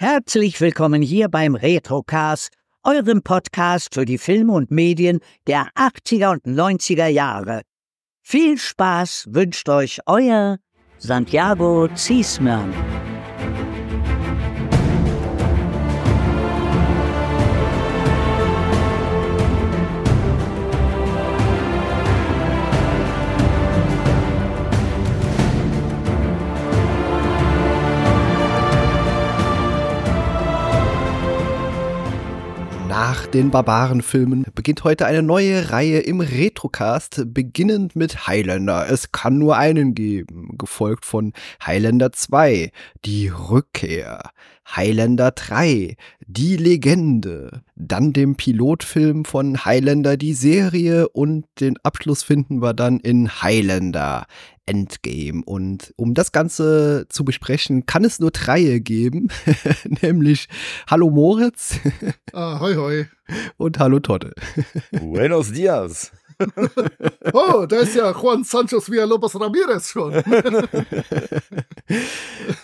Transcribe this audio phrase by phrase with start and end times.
[0.00, 2.52] Herzlich willkommen hier beim Retrocast,
[2.84, 7.62] eurem Podcast für die Filme und Medien der 80er und 90er Jahre.
[8.22, 10.58] Viel Spaß wünscht euch euer
[10.98, 12.72] Santiago Ziesmann.
[33.08, 38.86] Nach den Barbarenfilmen beginnt heute eine neue Reihe im Retrocast, beginnend mit Highlander.
[38.90, 41.32] Es kann nur einen geben, gefolgt von
[41.64, 42.70] Highlander 2,
[43.06, 44.28] die Rückkehr,
[44.76, 51.08] Highlander 3, die Legende, dann dem Pilotfilm von Highlander die Serie.
[51.08, 54.26] Und den Abschluss finden wir dann in Highlander
[54.68, 55.42] Endgame.
[55.44, 59.28] Und um das Ganze zu besprechen, kann es nur drei geben,
[60.02, 60.48] nämlich
[60.86, 61.80] Hallo Moritz.
[62.32, 63.06] Ah, hoi hoi.
[63.56, 64.34] Und Hallo Totte.
[64.92, 66.12] Buenos dias.
[67.32, 70.12] Oh, da ist ja Juan Sanchez Villalobos Ramirez schon.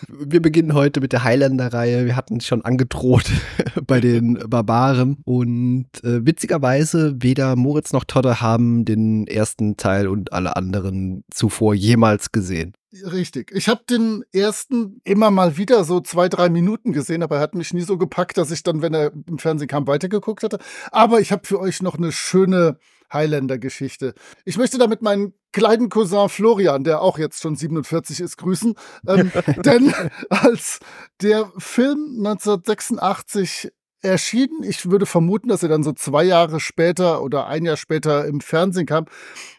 [0.09, 2.07] Wir beginnen heute mit der Highlander-Reihe.
[2.07, 3.31] Wir hatten es schon angedroht
[3.87, 5.19] bei den Barbaren.
[5.25, 11.75] Und äh, witzigerweise, weder Moritz noch Todde haben den ersten Teil und alle anderen zuvor
[11.75, 12.75] jemals gesehen.
[13.03, 13.51] Richtig.
[13.53, 17.57] Ich habe den ersten immer mal wieder so zwei, drei Minuten gesehen, aber er hat
[17.57, 20.59] mich nie so gepackt, dass ich dann, wenn er im Fernsehen kam, weitergeguckt hatte.
[20.93, 22.79] Aber ich habe für euch noch eine schöne
[23.15, 24.15] Highlander-Geschichte.
[24.45, 28.75] Ich möchte damit meinen kleinen Cousin Florian, der auch jetzt schon 47 ist, grüßen.
[29.07, 29.31] Ähm,
[29.65, 29.95] denn
[30.29, 30.81] als
[31.23, 33.71] der Film 1986
[34.05, 34.63] erschienen.
[34.63, 38.41] Ich würde vermuten, dass er dann so zwei Jahre später oder ein Jahr später im
[38.41, 39.07] Fernsehen kam.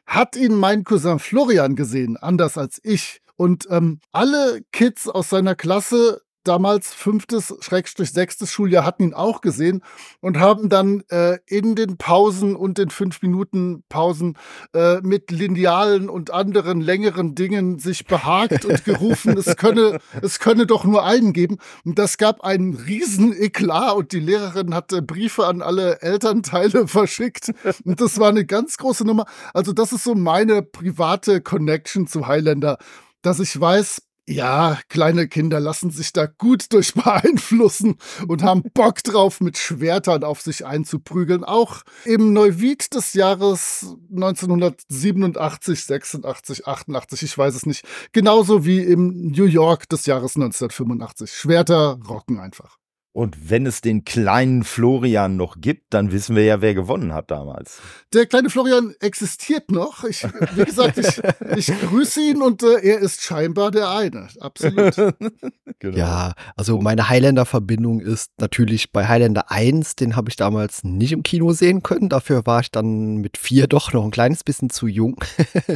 [0.05, 3.21] Hat ihn mein Cousin Florian gesehen, anders als ich.
[3.37, 9.41] Und ähm, alle Kids aus seiner Klasse damals fünftes, Schrägstrich sechstes Schuljahr hatten ihn auch
[9.41, 9.81] gesehen
[10.21, 14.37] und haben dann äh, in den Pausen und den fünf Minuten Pausen
[14.73, 20.65] äh, mit Linealen und anderen längeren Dingen sich behagt und gerufen, es könne, es könne
[20.65, 21.57] doch nur einen geben.
[21.83, 27.51] Und das gab einen riesen Eklat und die Lehrerin hatte Briefe an alle Elternteile verschickt.
[27.83, 29.25] Und das war eine ganz große Nummer.
[29.53, 32.77] Also das ist so meine private Connection zu Highlander
[33.25, 37.97] dass ich weiß, ja, kleine Kinder lassen sich da gut durch beeinflussen
[38.27, 41.43] und haben Bock drauf, mit Schwertern auf sich einzuprügeln.
[41.43, 47.85] Auch im Neuwied des Jahres 1987, 86, 88, ich weiß es nicht.
[48.11, 51.31] Genauso wie im New York des Jahres 1985.
[51.31, 52.77] Schwerter rocken einfach.
[53.15, 57.31] Und wenn es den kleinen Florian noch gibt, dann wissen wir ja, wer gewonnen hat
[57.31, 57.79] damals.
[58.13, 60.03] Der kleine Florian existiert noch.
[60.03, 61.21] Ich, wie gesagt, ich,
[61.55, 64.27] ich grüße ihn und äh, er ist scheinbar der eine.
[64.41, 64.95] Absolut.
[65.79, 65.97] genau.
[65.97, 71.23] Ja, also meine Highlander-Verbindung ist natürlich bei Highlander 1, den habe ich damals nicht im
[71.23, 72.09] Kino sehen können.
[72.09, 75.23] Dafür war ich dann mit vier doch noch ein kleines bisschen zu jung.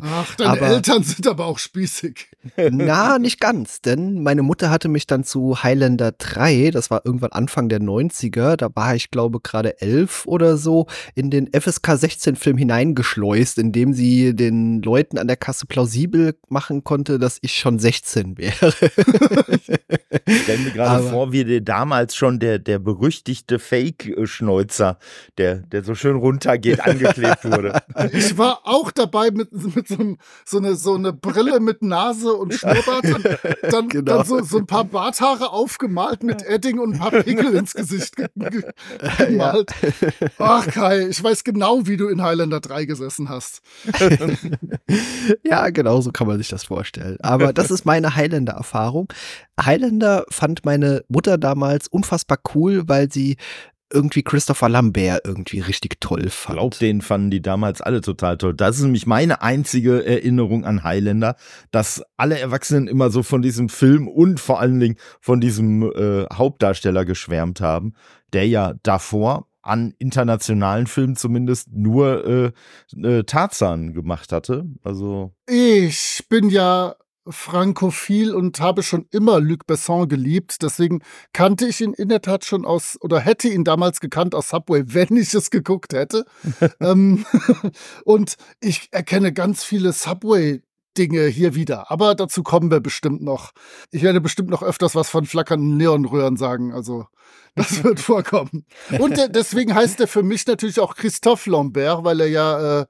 [0.01, 2.31] Ach, deine aber, Eltern sind aber auch spießig.
[2.69, 7.28] Na, nicht ganz, denn meine Mutter hatte mich dann zu Highlander 3, das war irgendwann
[7.31, 12.35] Anfang der 90er, da war ich glaube gerade elf oder so, in den FSK 16
[12.35, 17.79] Film hineingeschleust, indem sie den Leuten an der Kasse plausibel machen konnte, dass ich schon
[17.79, 18.73] 16 wäre.
[20.25, 24.97] ich stelle mir gerade vor, wie der damals schon der, der berüchtigte Fake-Schnäuzer,
[25.37, 27.81] der, der so schön runtergeht, angeklebt wurde.
[28.11, 30.15] Ich war auch dabei mit, mit so,
[30.45, 33.25] so, eine, so eine Brille mit Nase und Schnurrbart und
[33.71, 34.17] dann, genau.
[34.17, 38.15] dann so, so ein paar Barthaare aufgemalt mit Edding und ein paar Pickel ins Gesicht
[39.17, 39.71] gemalt.
[40.37, 43.61] Ach Kai, ich weiß genau, wie du in Highlander 3 gesessen hast.
[45.43, 47.17] ja, genau so kann man sich das vorstellen.
[47.21, 49.11] Aber das ist meine Highlander-Erfahrung.
[49.59, 53.37] Highlander fand meine Mutter damals unfassbar cool, weil sie
[53.91, 56.55] irgendwie Christopher Lambert irgendwie richtig toll fand.
[56.55, 58.53] Ich glaube, den fanden die damals alle total toll.
[58.53, 61.35] Das ist nämlich meine einzige Erinnerung an Highlander,
[61.71, 66.25] dass alle Erwachsenen immer so von diesem Film und vor allen Dingen von diesem äh,
[66.31, 67.93] Hauptdarsteller geschwärmt haben,
[68.33, 74.65] der ja davor an internationalen Filmen zumindest nur äh, äh, Tarzan gemacht hatte.
[74.83, 76.95] Also ich bin ja
[77.27, 80.57] frankophil und habe schon immer Luc Besson geliebt.
[80.61, 81.01] Deswegen
[81.33, 84.83] kannte ich ihn in der Tat schon aus oder hätte ihn damals gekannt aus Subway,
[84.87, 86.25] wenn ich es geguckt hätte.
[86.79, 87.25] ähm,
[88.05, 90.61] und ich erkenne ganz viele Subway
[90.97, 91.91] Dinge hier wieder.
[91.91, 93.51] Aber dazu kommen wir bestimmt noch.
[93.91, 96.73] Ich werde bestimmt noch öfters was von flackernden Neonröhren sagen.
[96.73, 97.05] Also,
[97.55, 98.65] das wird vorkommen.
[98.97, 102.85] Und deswegen heißt er für mich natürlich auch Christophe Lambert, weil er ja äh,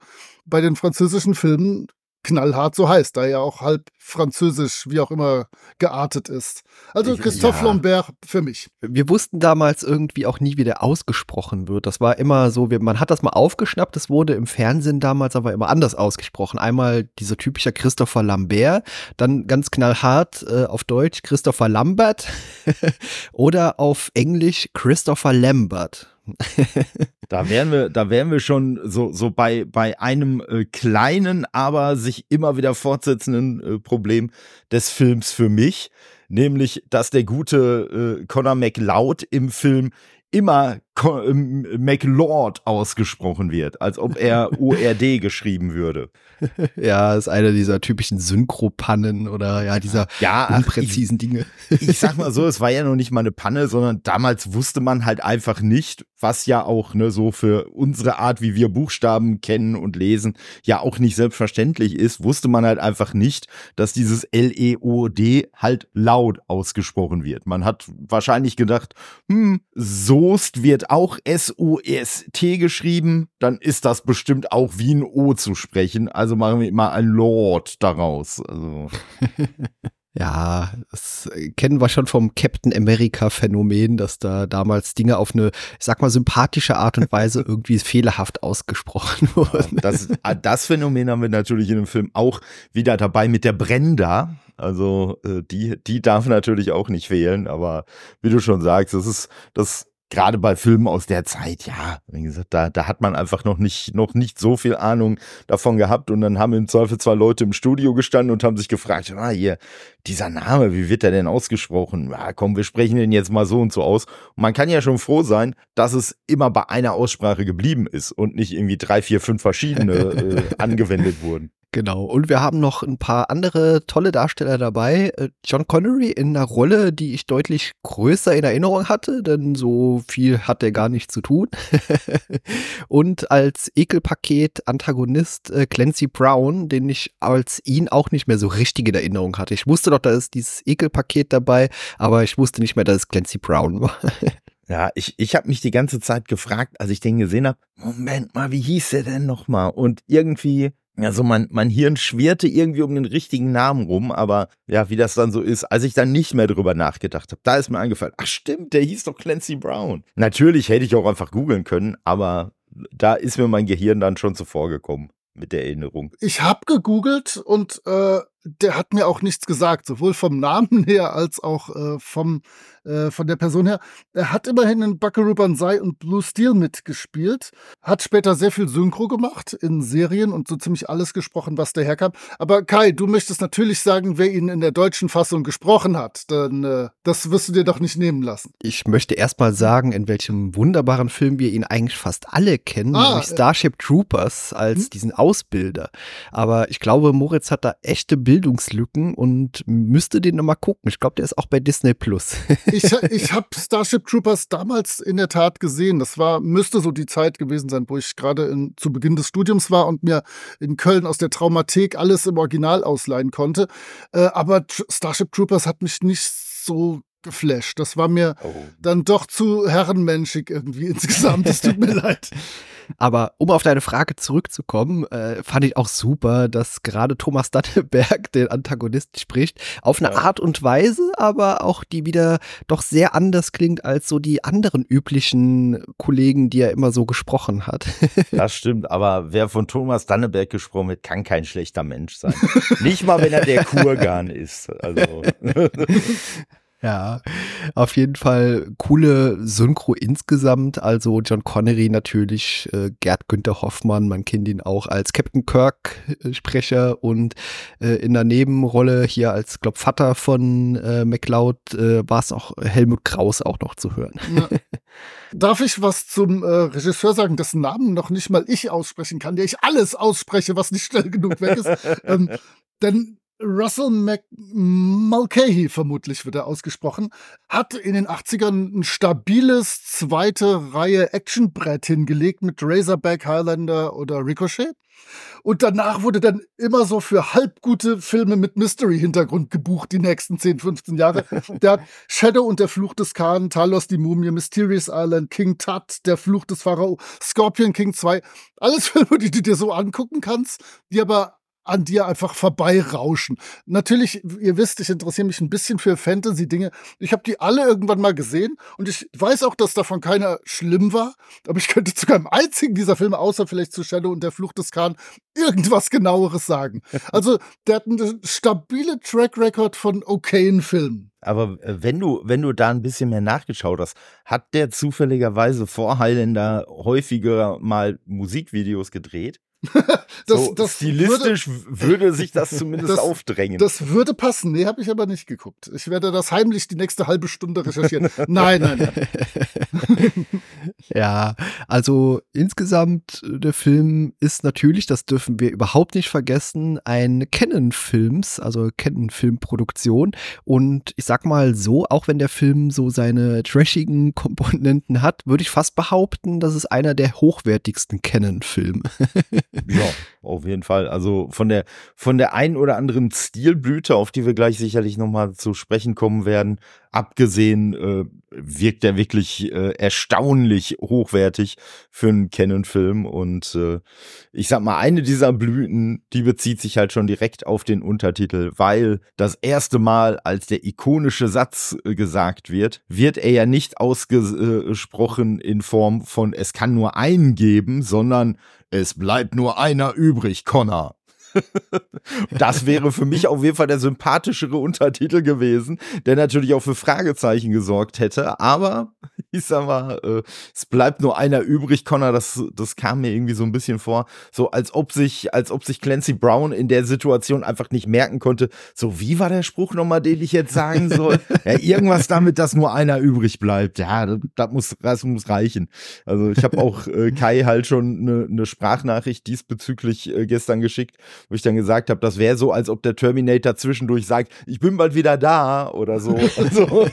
[0.45, 1.87] bei den französischen Filmen
[2.23, 6.63] knallhart so heißt, da er auch halb französisch, wie auch immer, geartet ist.
[6.93, 7.65] Also Christophe ja.
[7.65, 8.69] Lambert für mich.
[8.81, 11.85] Wir wussten damals irgendwie auch nie, wie der ausgesprochen wird.
[11.85, 15.53] Das war immer so, man hat das mal aufgeschnappt, das wurde im Fernsehen damals aber
[15.53, 16.57] immer anders ausgesprochen.
[16.57, 18.85] Einmal dieser typische Christopher Lambert,
[19.17, 22.27] dann ganz knallhart äh, auf Deutsch Christopher Lambert
[23.31, 26.18] oder auf Englisch Christopher Lambert.
[27.29, 31.95] Da wären wir, da wären wir schon so, so bei, bei einem äh, kleinen, aber
[31.95, 34.31] sich immer wieder fortsetzenden äh, Problem
[34.71, 35.91] des Films für mich.
[36.27, 39.91] Nämlich, dass der gute äh, Conor McLeod im Film
[40.31, 46.09] immer McLord ausgesprochen wird, als ob er ORD geschrieben würde.
[46.75, 51.45] Ja, ist einer dieser typischen Synchropannen oder ja, dieser ja, unpräzisen ach, ich, Dinge.
[51.69, 54.79] Ich sag mal so, es war ja noch nicht mal eine Panne, sondern damals wusste
[54.81, 59.41] man halt einfach nicht, was ja auch ne, so für unsere Art, wie wir Buchstaben
[59.41, 64.23] kennen und lesen, ja auch nicht selbstverständlich ist, wusste man halt einfach nicht, dass dieses
[64.25, 67.45] L-E-O-D halt laut ausgesprochen wird.
[67.45, 68.95] Man hat wahrscheinlich gedacht,
[69.29, 75.55] hm, Soest wird auch S-O-S-T geschrieben, dann ist das bestimmt auch wie ein O zu
[75.55, 76.09] sprechen.
[76.09, 78.41] Also machen wir immer ein Lord daraus.
[78.41, 78.89] Also.
[80.17, 85.51] Ja, das kennen wir schon vom Captain America Phänomen, dass da damals Dinge auf eine,
[85.79, 89.75] ich sag mal, sympathische Art und Weise irgendwie fehlerhaft ausgesprochen wurden.
[89.75, 92.41] Ja, das, ah, das Phänomen haben wir natürlich in dem Film auch
[92.73, 94.35] wieder dabei mit der Brenda.
[94.57, 97.85] Also äh, die, die darf natürlich auch nicht fehlen, aber
[98.21, 102.23] wie du schon sagst, das ist, das gerade bei Filmen aus der Zeit, ja, wie
[102.23, 106.09] gesagt, da, da hat man einfach noch nicht, noch nicht so viel Ahnung davon gehabt
[106.09, 109.29] und dann haben im Zweifel zwei Leute im Studio gestanden und haben sich gefragt, ah,
[109.29, 109.57] hier,
[110.07, 112.09] dieser Name, wie wird der denn ausgesprochen?
[112.09, 114.05] Ja, komm, wir sprechen den jetzt mal so und so aus.
[114.05, 118.11] Und man kann ja schon froh sein, dass es immer bei einer Aussprache geblieben ist
[118.11, 121.51] und nicht irgendwie drei, vier, fünf verschiedene äh, angewendet wurden.
[121.71, 122.03] Genau.
[122.05, 125.11] Und wir haben noch ein paar andere tolle Darsteller dabei.
[125.17, 130.01] Äh, John Connery in einer Rolle, die ich deutlich größer in Erinnerung hatte, denn so
[130.07, 131.47] viel hat er gar nicht zu tun.
[132.87, 138.47] und als Ekelpaket Antagonist äh, Clancy Brown, den ich als ihn auch nicht mehr so
[138.47, 139.53] richtig in Erinnerung hatte.
[139.53, 141.69] Ich wusste doch, da ist dieses Ekelpaket dabei,
[141.99, 143.95] aber ich wusste nicht mehr, dass es Clancy Brown war.
[144.69, 148.35] Ja, ich, ich habe mich die ganze Zeit gefragt, als ich den gesehen habe, Moment
[148.35, 149.71] mal, wie hieß der denn nochmal?
[149.71, 150.73] Und irgendwie
[151.05, 155.13] also mein, mein Hirn schwirrte irgendwie um den richtigen Namen rum, aber ja, wie das
[155.13, 158.13] dann so ist, als ich dann nicht mehr drüber nachgedacht habe, da ist mir eingefallen,
[158.17, 160.03] ach stimmt, der hieß doch Clancy Brown.
[160.15, 162.51] Natürlich hätte ich auch einfach googeln können, aber
[162.91, 166.11] da ist mir mein Gehirn dann schon zuvor gekommen mit der Erinnerung.
[166.19, 168.19] Ich habe gegoogelt und äh,
[168.61, 172.41] der hat mir auch nichts gesagt, sowohl vom Namen her als auch äh, vom,
[172.83, 173.79] äh, von der Person her.
[174.13, 177.51] Er hat immerhin in Buckaroo Banzai und Blue Steel mitgespielt,
[177.81, 182.11] hat später sehr viel Synchro gemacht in Serien und so ziemlich alles gesprochen, was daherkam.
[182.37, 186.63] Aber Kai, du möchtest natürlich sagen, wer ihn in der deutschen Fassung gesprochen hat, denn
[186.63, 188.53] äh, das wirst du dir doch nicht nehmen lassen.
[188.61, 193.09] Ich möchte erstmal sagen, in welchem wunderbaren Film wir ihn eigentlich fast alle kennen, ah,
[193.09, 194.89] nämlich äh, Starship Troopers als hm?
[194.91, 195.89] diesen Ausbilder.
[196.31, 200.87] Aber ich glaube, Moritz hat da echte Bildungslücken und müsste den nochmal gucken.
[200.87, 202.35] Ich glaube, der ist auch bei Disney Plus.
[202.71, 205.99] ich ich habe Starship Troopers damals in der Tat gesehen.
[205.99, 209.69] Das war, müsste so die Zeit gewesen sein, wo ich gerade zu Beginn des Studiums
[209.71, 210.23] war und mir
[210.61, 213.67] in Köln aus der Traumathek alles im Original ausleihen konnte.
[214.13, 217.77] Äh, aber Starship Troopers hat mich nicht so geflasht.
[217.79, 218.53] Das war mir oh.
[218.79, 221.47] dann doch zu herrenmenschig irgendwie insgesamt.
[221.47, 222.29] Es tut mir leid.
[222.97, 228.31] Aber um auf deine Frage zurückzukommen, äh, fand ich auch super, dass gerade Thomas Dattelberg
[228.31, 229.59] den Antagonist spricht.
[229.81, 230.21] Auf eine ja.
[230.21, 234.83] Art und Weise, aber auch die wieder doch sehr anders klingt als so die anderen
[234.83, 237.87] üblichen Kollegen, die er immer so gesprochen hat.
[238.31, 242.33] Das stimmt, aber wer von Thomas Danneberg gesprochen wird, kann kein schlechter Mensch sein.
[242.81, 244.69] Nicht mal, wenn er der Kurgan ist.
[244.81, 245.23] Also.
[246.81, 247.21] Ja,
[247.75, 250.81] auf jeden Fall coole Synchro insgesamt.
[250.81, 255.95] Also John Connery natürlich, äh, Gerd Günther Hoffmann, man kennt ihn auch als Captain Kirk
[256.23, 257.35] äh, Sprecher und
[257.81, 262.53] äh, in der Nebenrolle hier als, glaub, Vater von äh, McLeod äh, war es auch
[262.61, 264.13] Helmut Kraus auch noch zu hören.
[264.35, 264.49] Ja.
[265.33, 269.35] Darf ich was zum äh, Regisseur sagen, dessen Namen noch nicht mal ich aussprechen kann,
[269.35, 271.69] der ich alles ausspreche, was nicht schnell genug weg ist?
[272.03, 272.29] ähm,
[272.81, 277.09] denn Russell Mc Mulcahy, vermutlich wird er ausgesprochen,
[277.47, 284.75] hat in den 80ern ein stabiles zweite Reihe Actionbrett hingelegt mit Razorback, Highlander oder Ricochet.
[285.43, 290.59] Und danach wurde dann immer so für halbgute Filme mit Mystery-Hintergrund gebucht, die nächsten 10,
[290.59, 291.25] 15 Jahre.
[291.61, 296.05] Der hat Shadow und der Fluch des Khan, Talos die Mumie, Mysterious Island, King Tut,
[296.05, 298.21] der Fluch des Pharao, Scorpion King 2.
[298.57, 301.38] Alles Filme, die du dir so angucken kannst, die aber
[301.69, 303.37] an dir einfach vorbeirauschen.
[303.65, 306.71] Natürlich, ihr wisst, ich interessiere mich ein bisschen für Fantasy-Dinge.
[306.99, 310.93] Ich habe die alle irgendwann mal gesehen und ich weiß auch, dass davon keiner schlimm
[310.93, 311.15] war.
[311.47, 314.57] Aber ich könnte zu keinem einzigen dieser Filme, außer vielleicht zu Shadow und der Flucht
[314.57, 314.95] des Khan,
[315.35, 316.81] irgendwas genaueres sagen.
[317.11, 321.11] Also, der hat eine stabile Track Record von okayen Filmen.
[321.21, 325.67] Aber äh, wenn du, wenn du da ein bisschen mehr nachgeschaut hast, hat der zufälligerweise
[325.67, 329.39] vor Highlander häufiger mal Musikvideos gedreht?
[329.73, 333.57] das, so, das stilistisch würde, würde, sich das zumindest das, aufdrängen.
[333.57, 334.53] Das würde passen.
[334.53, 335.69] Nee, habe ich aber nicht geguckt.
[335.73, 338.09] Ich werde das heimlich die nächste halbe Stunde recherchieren.
[338.27, 340.25] nein, nein, nein.
[340.93, 341.35] ja,
[341.67, 348.39] also insgesamt, äh, der Film ist natürlich, das dürfen wir überhaupt nicht vergessen, ein Canon-Films,
[348.39, 350.11] also Canon-Filmproduktion.
[350.45, 355.41] Und ich sag mal so, auch wenn der Film so seine trashigen Komponenten hat, würde
[355.41, 358.83] ich fast behaupten, das ist einer der hochwertigsten Canon-Filme.
[359.51, 359.89] Ja,
[360.21, 360.87] auf jeden Fall.
[360.87, 361.65] Also von der,
[361.95, 366.25] von der einen oder anderen Stilblüte, auf die wir gleich sicherlich nochmal zu sprechen kommen
[366.25, 366.59] werden,
[366.91, 371.55] abgesehen, äh, wirkt er wirklich äh, erstaunlich hochwertig
[371.89, 373.05] für einen Canon-Film.
[373.05, 373.79] Und äh,
[374.31, 378.51] ich sag mal, eine dieser Blüten, die bezieht sich halt schon direkt auf den Untertitel,
[378.55, 383.79] weil das erste Mal, als der ikonische Satz äh, gesagt wird, wird er ja nicht
[383.79, 388.37] ausgesprochen in Form von es kann nur einen geben, sondern
[388.71, 390.98] es bleibt nur einer übrig, Connor.
[392.31, 396.75] das wäre für mich auf jeden Fall der sympathischere Untertitel gewesen, der natürlich auch für
[396.75, 398.39] Fragezeichen gesorgt hätte.
[398.39, 398.93] Aber
[399.31, 400.21] ich sag mal, äh,
[400.55, 402.11] es bleibt nur einer übrig, Connor.
[402.11, 405.63] Das, das kam mir irgendwie so ein bisschen vor, so als ob sich, als ob
[405.63, 408.49] sich Clancy Brown in der Situation einfach nicht merken konnte.
[408.73, 411.19] So, wie war der Spruch nochmal, den ich jetzt sagen soll?
[411.45, 413.79] ja, irgendwas damit, dass nur einer übrig bleibt.
[413.79, 415.69] Ja, das, das muss, das muss reichen.
[416.05, 420.97] Also ich habe auch äh, Kai halt schon eine ne Sprachnachricht diesbezüglich äh, gestern geschickt
[421.27, 424.59] wo ich dann gesagt habe, das wäre so, als ob der Terminator zwischendurch sagt, ich
[424.59, 426.15] bin bald wieder da oder so.
[426.37, 426.87] also.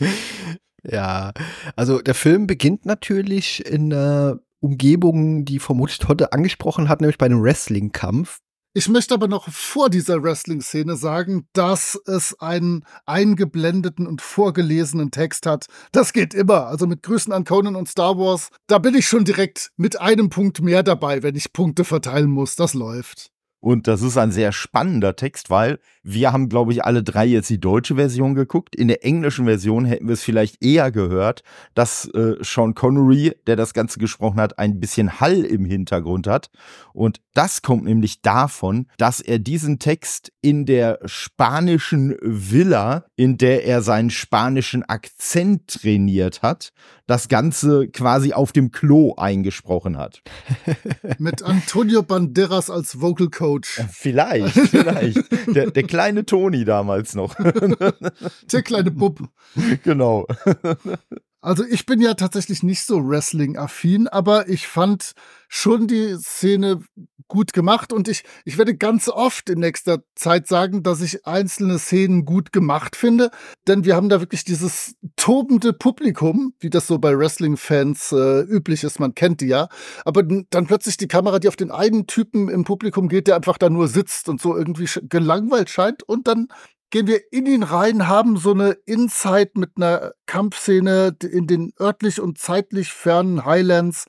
[0.82, 1.32] ja,
[1.76, 7.26] also der Film beginnt natürlich in einer Umgebung, die vermutlich Totte angesprochen hat, nämlich bei
[7.26, 8.38] einem Wrestling-Kampf.
[8.74, 15.44] Ich möchte aber noch vor dieser Wrestling-Szene sagen, dass es einen eingeblendeten und vorgelesenen Text
[15.44, 15.66] hat.
[15.92, 16.68] Das geht immer.
[16.68, 20.30] Also mit Grüßen an Conan und Star Wars, da bin ich schon direkt mit einem
[20.30, 22.56] Punkt mehr dabei, wenn ich Punkte verteilen muss.
[22.56, 23.30] Das läuft.
[23.62, 27.48] Und das ist ein sehr spannender Text, weil wir haben, glaube ich, alle drei jetzt
[27.48, 28.74] die deutsche Version geguckt.
[28.74, 33.54] In der englischen Version hätten wir es vielleicht eher gehört, dass äh, Sean Connery, der
[33.54, 36.50] das Ganze gesprochen hat, ein bisschen Hall im Hintergrund hat.
[36.92, 43.64] Und das kommt nämlich davon, dass er diesen Text in der spanischen Villa, in der
[43.64, 46.72] er seinen spanischen Akzent trainiert hat,
[47.06, 50.22] das Ganze quasi auf dem Klo eingesprochen hat.
[51.18, 53.80] Mit Antonio Banderas als Vocal Coach.
[53.90, 55.18] Vielleicht, vielleicht.
[55.54, 57.34] Der, der kleine Toni damals noch.
[58.52, 59.18] Der kleine Bub.
[59.82, 60.26] Genau.
[61.44, 65.12] Also ich bin ja tatsächlich nicht so Wrestling-affin, aber ich fand
[65.48, 66.80] schon die Szene
[67.26, 71.80] gut gemacht und ich, ich werde ganz oft in nächster Zeit sagen, dass ich einzelne
[71.80, 73.32] Szenen gut gemacht finde,
[73.66, 78.84] denn wir haben da wirklich dieses tobende Publikum, wie das so bei Wrestling-Fans äh, üblich
[78.84, 79.68] ist, man kennt die ja,
[80.04, 83.58] aber dann plötzlich die Kamera, die auf den einen Typen im Publikum geht, der einfach
[83.58, 86.48] da nur sitzt und so irgendwie gelangweilt scheint und dann
[86.92, 92.20] gehen wir in ihn rein, haben so eine Insight mit einer Kampfszene in den örtlich
[92.20, 94.04] und zeitlich fernen Highlands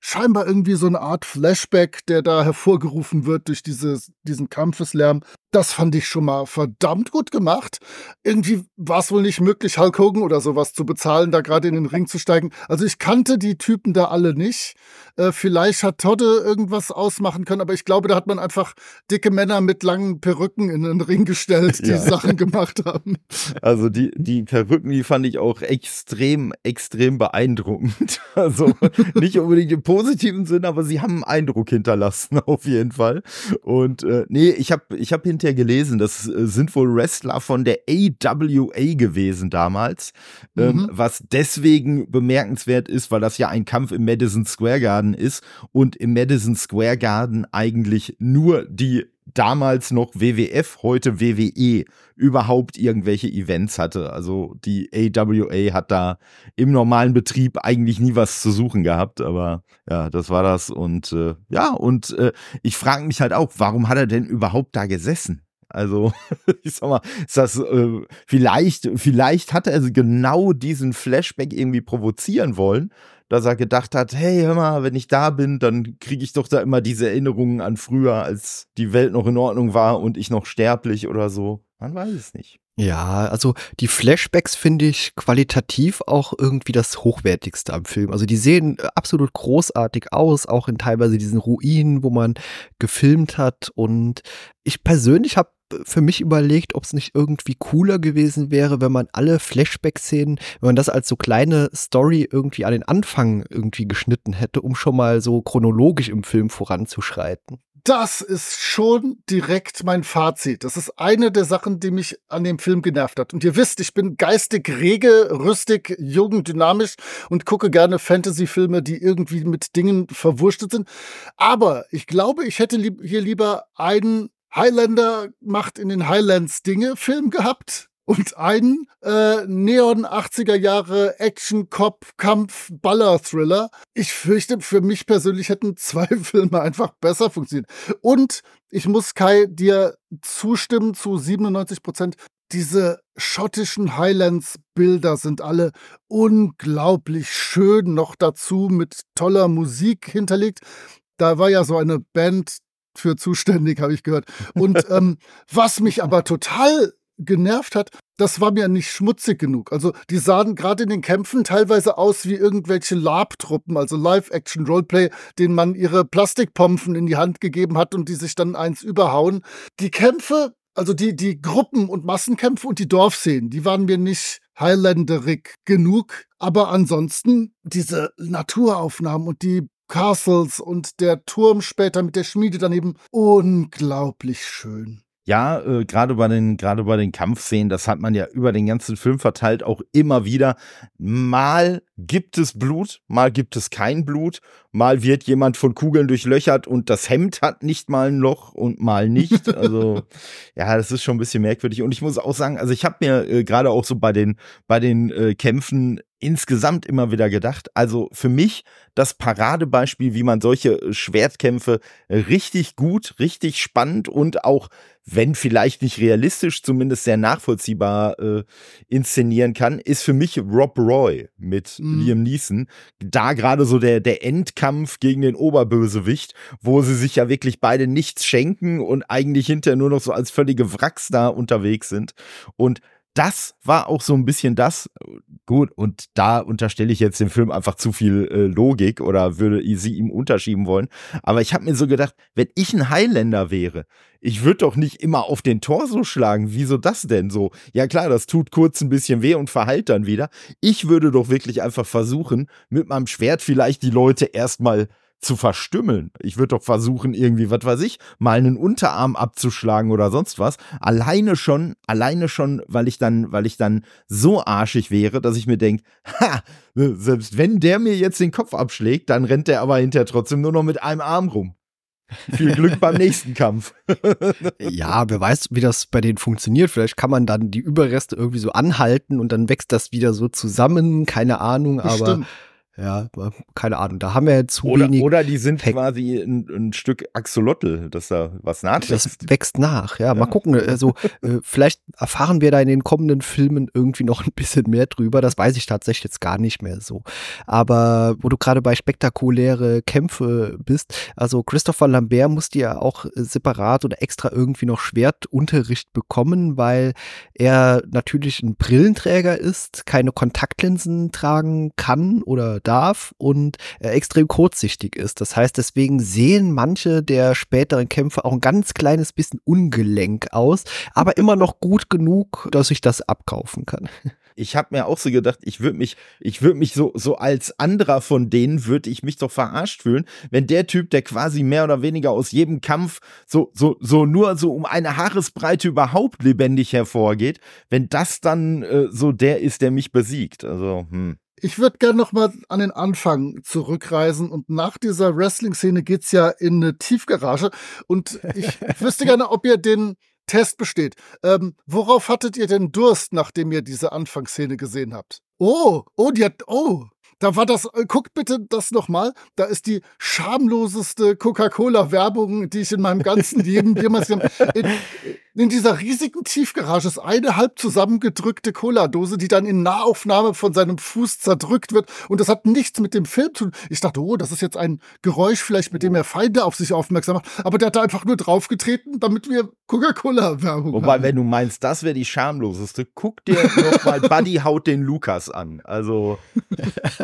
[0.00, 5.22] scheinbar irgendwie so eine Art Flashback, der da hervorgerufen wird durch dieses, diesen Kampfeslärm.
[5.50, 7.78] Das fand ich schon mal verdammt gut gemacht.
[8.22, 11.74] Irgendwie war es wohl nicht möglich, Hulk Hogan oder sowas zu bezahlen, da gerade in
[11.74, 12.50] den Ring zu steigen.
[12.68, 14.74] Also ich kannte die Typen da alle nicht.
[15.16, 18.74] Äh, vielleicht hat Todde irgendwas ausmachen können, aber ich glaube, da hat man einfach
[19.10, 21.98] dicke Männer mit langen Perücken in den Ring gestellt, die ja.
[21.98, 23.16] Sachen gemacht haben.
[23.62, 28.20] Also die, die Perücken, die fand ich auch extrem, extrem beeindruckend.
[28.34, 28.72] Also
[29.14, 33.22] nicht unbedingt im positiven Sinn, aber sie haben einen Eindruck hinterlassen, auf jeden Fall.
[33.62, 37.64] Und äh, nee, ich habe ich hab hinterher gelesen, das äh, sind wohl Wrestler von
[37.64, 40.12] der AWA gewesen damals,
[40.56, 40.80] ähm, mhm.
[40.80, 45.42] ähm, was deswegen bemerkenswert ist, weil das ja ein Kampf im Madison Square Garden ist
[45.72, 51.84] und im Madison Square Garden eigentlich nur die damals noch WWF, heute WWE
[52.16, 54.12] überhaupt irgendwelche Events hatte.
[54.12, 56.18] Also die AWA hat da
[56.56, 61.12] im normalen Betrieb eigentlich nie was zu suchen gehabt, aber ja, das war das und
[61.12, 62.32] äh, ja, und äh,
[62.62, 65.42] ich frage mich halt auch, warum hat er denn überhaupt da gesessen?
[65.68, 66.12] Also,
[66.62, 72.56] ich sag mal, ist das äh, vielleicht, vielleicht hat er genau diesen Flashback irgendwie provozieren
[72.56, 72.90] wollen,
[73.28, 76.48] dass er gedacht hat, hey, hör mal, wenn ich da bin, dann kriege ich doch
[76.48, 80.30] da immer diese Erinnerungen an früher, als die Welt noch in Ordnung war und ich
[80.30, 81.64] noch sterblich oder so.
[81.78, 82.60] Man weiß es nicht.
[82.80, 88.12] Ja, also die Flashbacks finde ich qualitativ auch irgendwie das Hochwertigste am Film.
[88.12, 92.34] Also die sehen absolut großartig aus, auch in teilweise diesen Ruinen, wo man
[92.78, 93.72] gefilmt hat.
[93.74, 94.20] Und
[94.62, 95.50] ich persönlich habe
[95.84, 100.68] für mich überlegt, ob es nicht irgendwie cooler gewesen wäre, wenn man alle Flashback-Szenen, wenn
[100.68, 104.96] man das als so kleine Story irgendwie an den Anfang irgendwie geschnitten hätte, um schon
[104.96, 107.58] mal so chronologisch im Film voranzuschreiten.
[107.84, 110.62] Das ist schon direkt mein Fazit.
[110.62, 113.32] Das ist eine der Sachen, die mich an dem Film genervt hat.
[113.32, 116.96] Und ihr wisst, ich bin geistig rege, rüstig, jung, dynamisch
[117.30, 120.86] und gucke gerne Fantasy-Filme, die irgendwie mit Dingen verwurstet sind.
[121.38, 127.30] Aber ich glaube, ich hätte hier lieber einen Highlander macht in den Highlands Dinge Film
[127.30, 133.68] gehabt und einen äh, Neon 80er Jahre Action Cop Kampf Baller Thriller.
[133.92, 137.70] Ich fürchte, für mich persönlich hätten zwei Filme einfach besser funktioniert.
[138.00, 138.40] Und
[138.70, 142.16] ich muss Kai dir zustimmen zu 97 Prozent.
[142.52, 145.72] Diese schottischen Highlands Bilder sind alle
[146.06, 150.60] unglaublich schön, noch dazu mit toller Musik hinterlegt.
[151.18, 152.56] Da war ja so eine Band
[152.98, 154.26] für zuständig, habe ich gehört.
[154.54, 155.18] Und ähm,
[155.52, 159.72] was mich aber total genervt hat, das war mir nicht schmutzig genug.
[159.72, 165.54] Also die sahen gerade in den Kämpfen teilweise aus wie irgendwelche Lab-Truppen, also Live-Action-Roleplay, denen
[165.54, 169.42] man ihre Plastikpompen in die Hand gegeben hat und die sich dann eins überhauen.
[169.80, 174.38] Die Kämpfe, also die, die Gruppen- und Massenkämpfe und die Dorfszenen, die waren mir nicht
[174.58, 176.24] Highlanderig genug.
[176.38, 182.94] Aber ansonsten diese Naturaufnahmen und die Castles und der Turm später mit der Schmiede daneben.
[183.10, 185.02] Unglaublich schön.
[185.24, 188.66] Ja, äh, gerade bei den gerade bei den Kampfszenen, das hat man ja über den
[188.66, 190.56] ganzen Film verteilt auch immer wieder.
[190.96, 194.40] Mal gibt es Blut, mal gibt es kein Blut,
[194.70, 198.80] mal wird jemand von Kugeln durchlöchert und das Hemd hat nicht mal ein Loch und
[198.80, 199.48] mal nicht.
[199.58, 200.02] Also
[200.54, 201.82] ja, das ist schon ein bisschen merkwürdig.
[201.82, 204.36] Und ich muss auch sagen, also ich habe mir äh, gerade auch so bei den
[204.68, 207.70] bei den äh, Kämpfen insgesamt immer wieder gedacht.
[207.74, 208.64] Also für mich
[208.94, 214.68] das Paradebeispiel, wie man solche äh, Schwertkämpfe richtig gut, richtig spannend und auch,
[215.04, 218.44] wenn vielleicht nicht realistisch, zumindest sehr nachvollziehbar äh,
[218.88, 222.00] inszenieren kann, ist für mich Rob Roy mit mhm.
[222.00, 222.66] Liam Neeson.
[222.98, 227.86] Da gerade so der, der Endkampf gegen den Oberbösewicht, wo sie sich ja wirklich beide
[227.86, 232.14] nichts schenken und eigentlich hinterher nur noch so als völlige Wracks da unterwegs sind.
[232.56, 232.80] Und
[233.14, 234.88] das war auch so ein bisschen das.
[235.46, 239.62] Gut, und da unterstelle ich jetzt dem Film einfach zu viel äh, Logik oder würde
[239.76, 240.88] sie ihm unterschieben wollen.
[241.22, 243.86] Aber ich habe mir so gedacht, wenn ich ein Highlander wäre,
[244.20, 246.52] ich würde doch nicht immer auf den Torso schlagen.
[246.52, 247.50] Wieso das denn so?
[247.72, 250.28] Ja klar, das tut kurz ein bisschen weh und verheilt dann wieder.
[250.60, 254.88] Ich würde doch wirklich einfach versuchen, mit meinem Schwert vielleicht die Leute erstmal
[255.20, 256.10] zu verstümmeln.
[256.20, 260.56] Ich würde doch versuchen, irgendwie, was weiß ich, mal einen Unterarm abzuschlagen oder sonst was.
[260.80, 265.46] Alleine schon, alleine schon, weil ich dann, weil ich dann so arschig wäre, dass ich
[265.46, 265.82] mir denke,
[266.20, 266.42] ha,
[266.74, 270.40] ne, selbst wenn der mir jetzt den Kopf abschlägt, dann rennt der aber hinterher trotzdem
[270.40, 271.54] nur noch mit einem Arm rum.
[272.32, 273.74] Viel Glück beim nächsten Kampf.
[274.58, 276.70] ja, wer weiß, wie das bei denen funktioniert.
[276.70, 280.28] Vielleicht kann man dann die Überreste irgendwie so anhalten und dann wächst das wieder so
[280.28, 281.04] zusammen.
[281.04, 282.08] Keine Ahnung, Bestimmt.
[282.08, 282.26] aber
[282.80, 283.08] ja,
[283.56, 283.98] keine Ahnung.
[283.98, 285.02] Da haben wir jetzt zu oder, wenig.
[285.02, 285.72] Oder die sind Pack.
[285.72, 289.06] quasi ein, ein, Stück Axolotl, dass da was nachwächst.
[289.22, 290.06] Das wächst nach, ja.
[290.06, 290.14] ja.
[290.14, 290.54] Mal gucken.
[290.54, 294.86] Also, äh, vielleicht erfahren wir da in den kommenden Filmen irgendwie noch ein bisschen mehr
[294.86, 295.20] drüber.
[295.20, 297.02] Das weiß ich tatsächlich jetzt gar nicht mehr so.
[297.46, 303.84] Aber wo du gerade bei spektakuläre Kämpfe bist, also Christopher Lambert musste ja auch separat
[303.84, 306.92] oder extra irgendwie noch Schwertunterricht bekommen, weil
[307.34, 314.94] er natürlich ein Brillenträger ist, keine Kontaktlinsen tragen kann oder darf und äh, extrem kurzsichtig
[314.94, 315.20] ist.
[315.20, 320.64] Das heißt, deswegen sehen manche der späteren Kämpfe auch ein ganz kleines bisschen ungelenk aus,
[320.94, 323.88] aber immer noch gut genug, dass ich das abkaufen kann.
[324.40, 327.58] Ich habe mir auch so gedacht, ich würde mich, ich würde mich so, so als
[327.58, 331.64] anderer von denen würde ich mich doch verarscht fühlen, wenn der Typ, der quasi mehr
[331.64, 336.72] oder weniger aus jedem Kampf so, so, so nur so um eine Haaresbreite überhaupt lebendig
[336.72, 340.44] hervorgeht, wenn das dann äh, so der ist, der mich besiegt.
[340.44, 341.18] Also, hm.
[341.42, 346.28] Ich würde gerne noch mal an den Anfang zurückreisen und nach dieser Wrestling-Szene geht's ja
[346.28, 347.50] in eine Tiefgarage
[347.86, 349.96] und ich wüsste gerne, ob ihr den
[350.26, 350.94] Test besteht.
[351.22, 355.22] Ähm, worauf hattet ihr denn Durst, nachdem ihr diese Anfangsszene gesehen habt?
[355.38, 356.84] Oh, oh, die hat, oh,
[357.18, 359.12] da war das, äh, guckt bitte das nochmal.
[359.36, 364.78] Da ist die schamloseste Coca-Cola-Werbung, die ich in meinem ganzen Leben jemals gesehen habe.
[365.34, 370.78] in dieser riesigen Tiefgarage ist eine halb zusammengedrückte Cola-Dose, die dann in Nahaufnahme von seinem
[370.78, 371.90] Fuß zerdrückt wird.
[372.08, 373.52] Und das hat nichts mit dem Film zu tun.
[373.70, 376.72] Ich dachte, oh, das ist jetzt ein Geräusch vielleicht, mit dem er Feinde auf sich
[376.72, 377.26] aufmerksam macht.
[377.44, 380.72] Aber der hat da einfach nur draufgetreten, damit wir Coca-Cola-Werbung haben.
[380.72, 384.82] Wobei, wenn du meinst, das wäre die schamloseste, guck dir noch mal Buddy haut den
[384.82, 385.60] Lukas an.
[385.64, 386.18] Also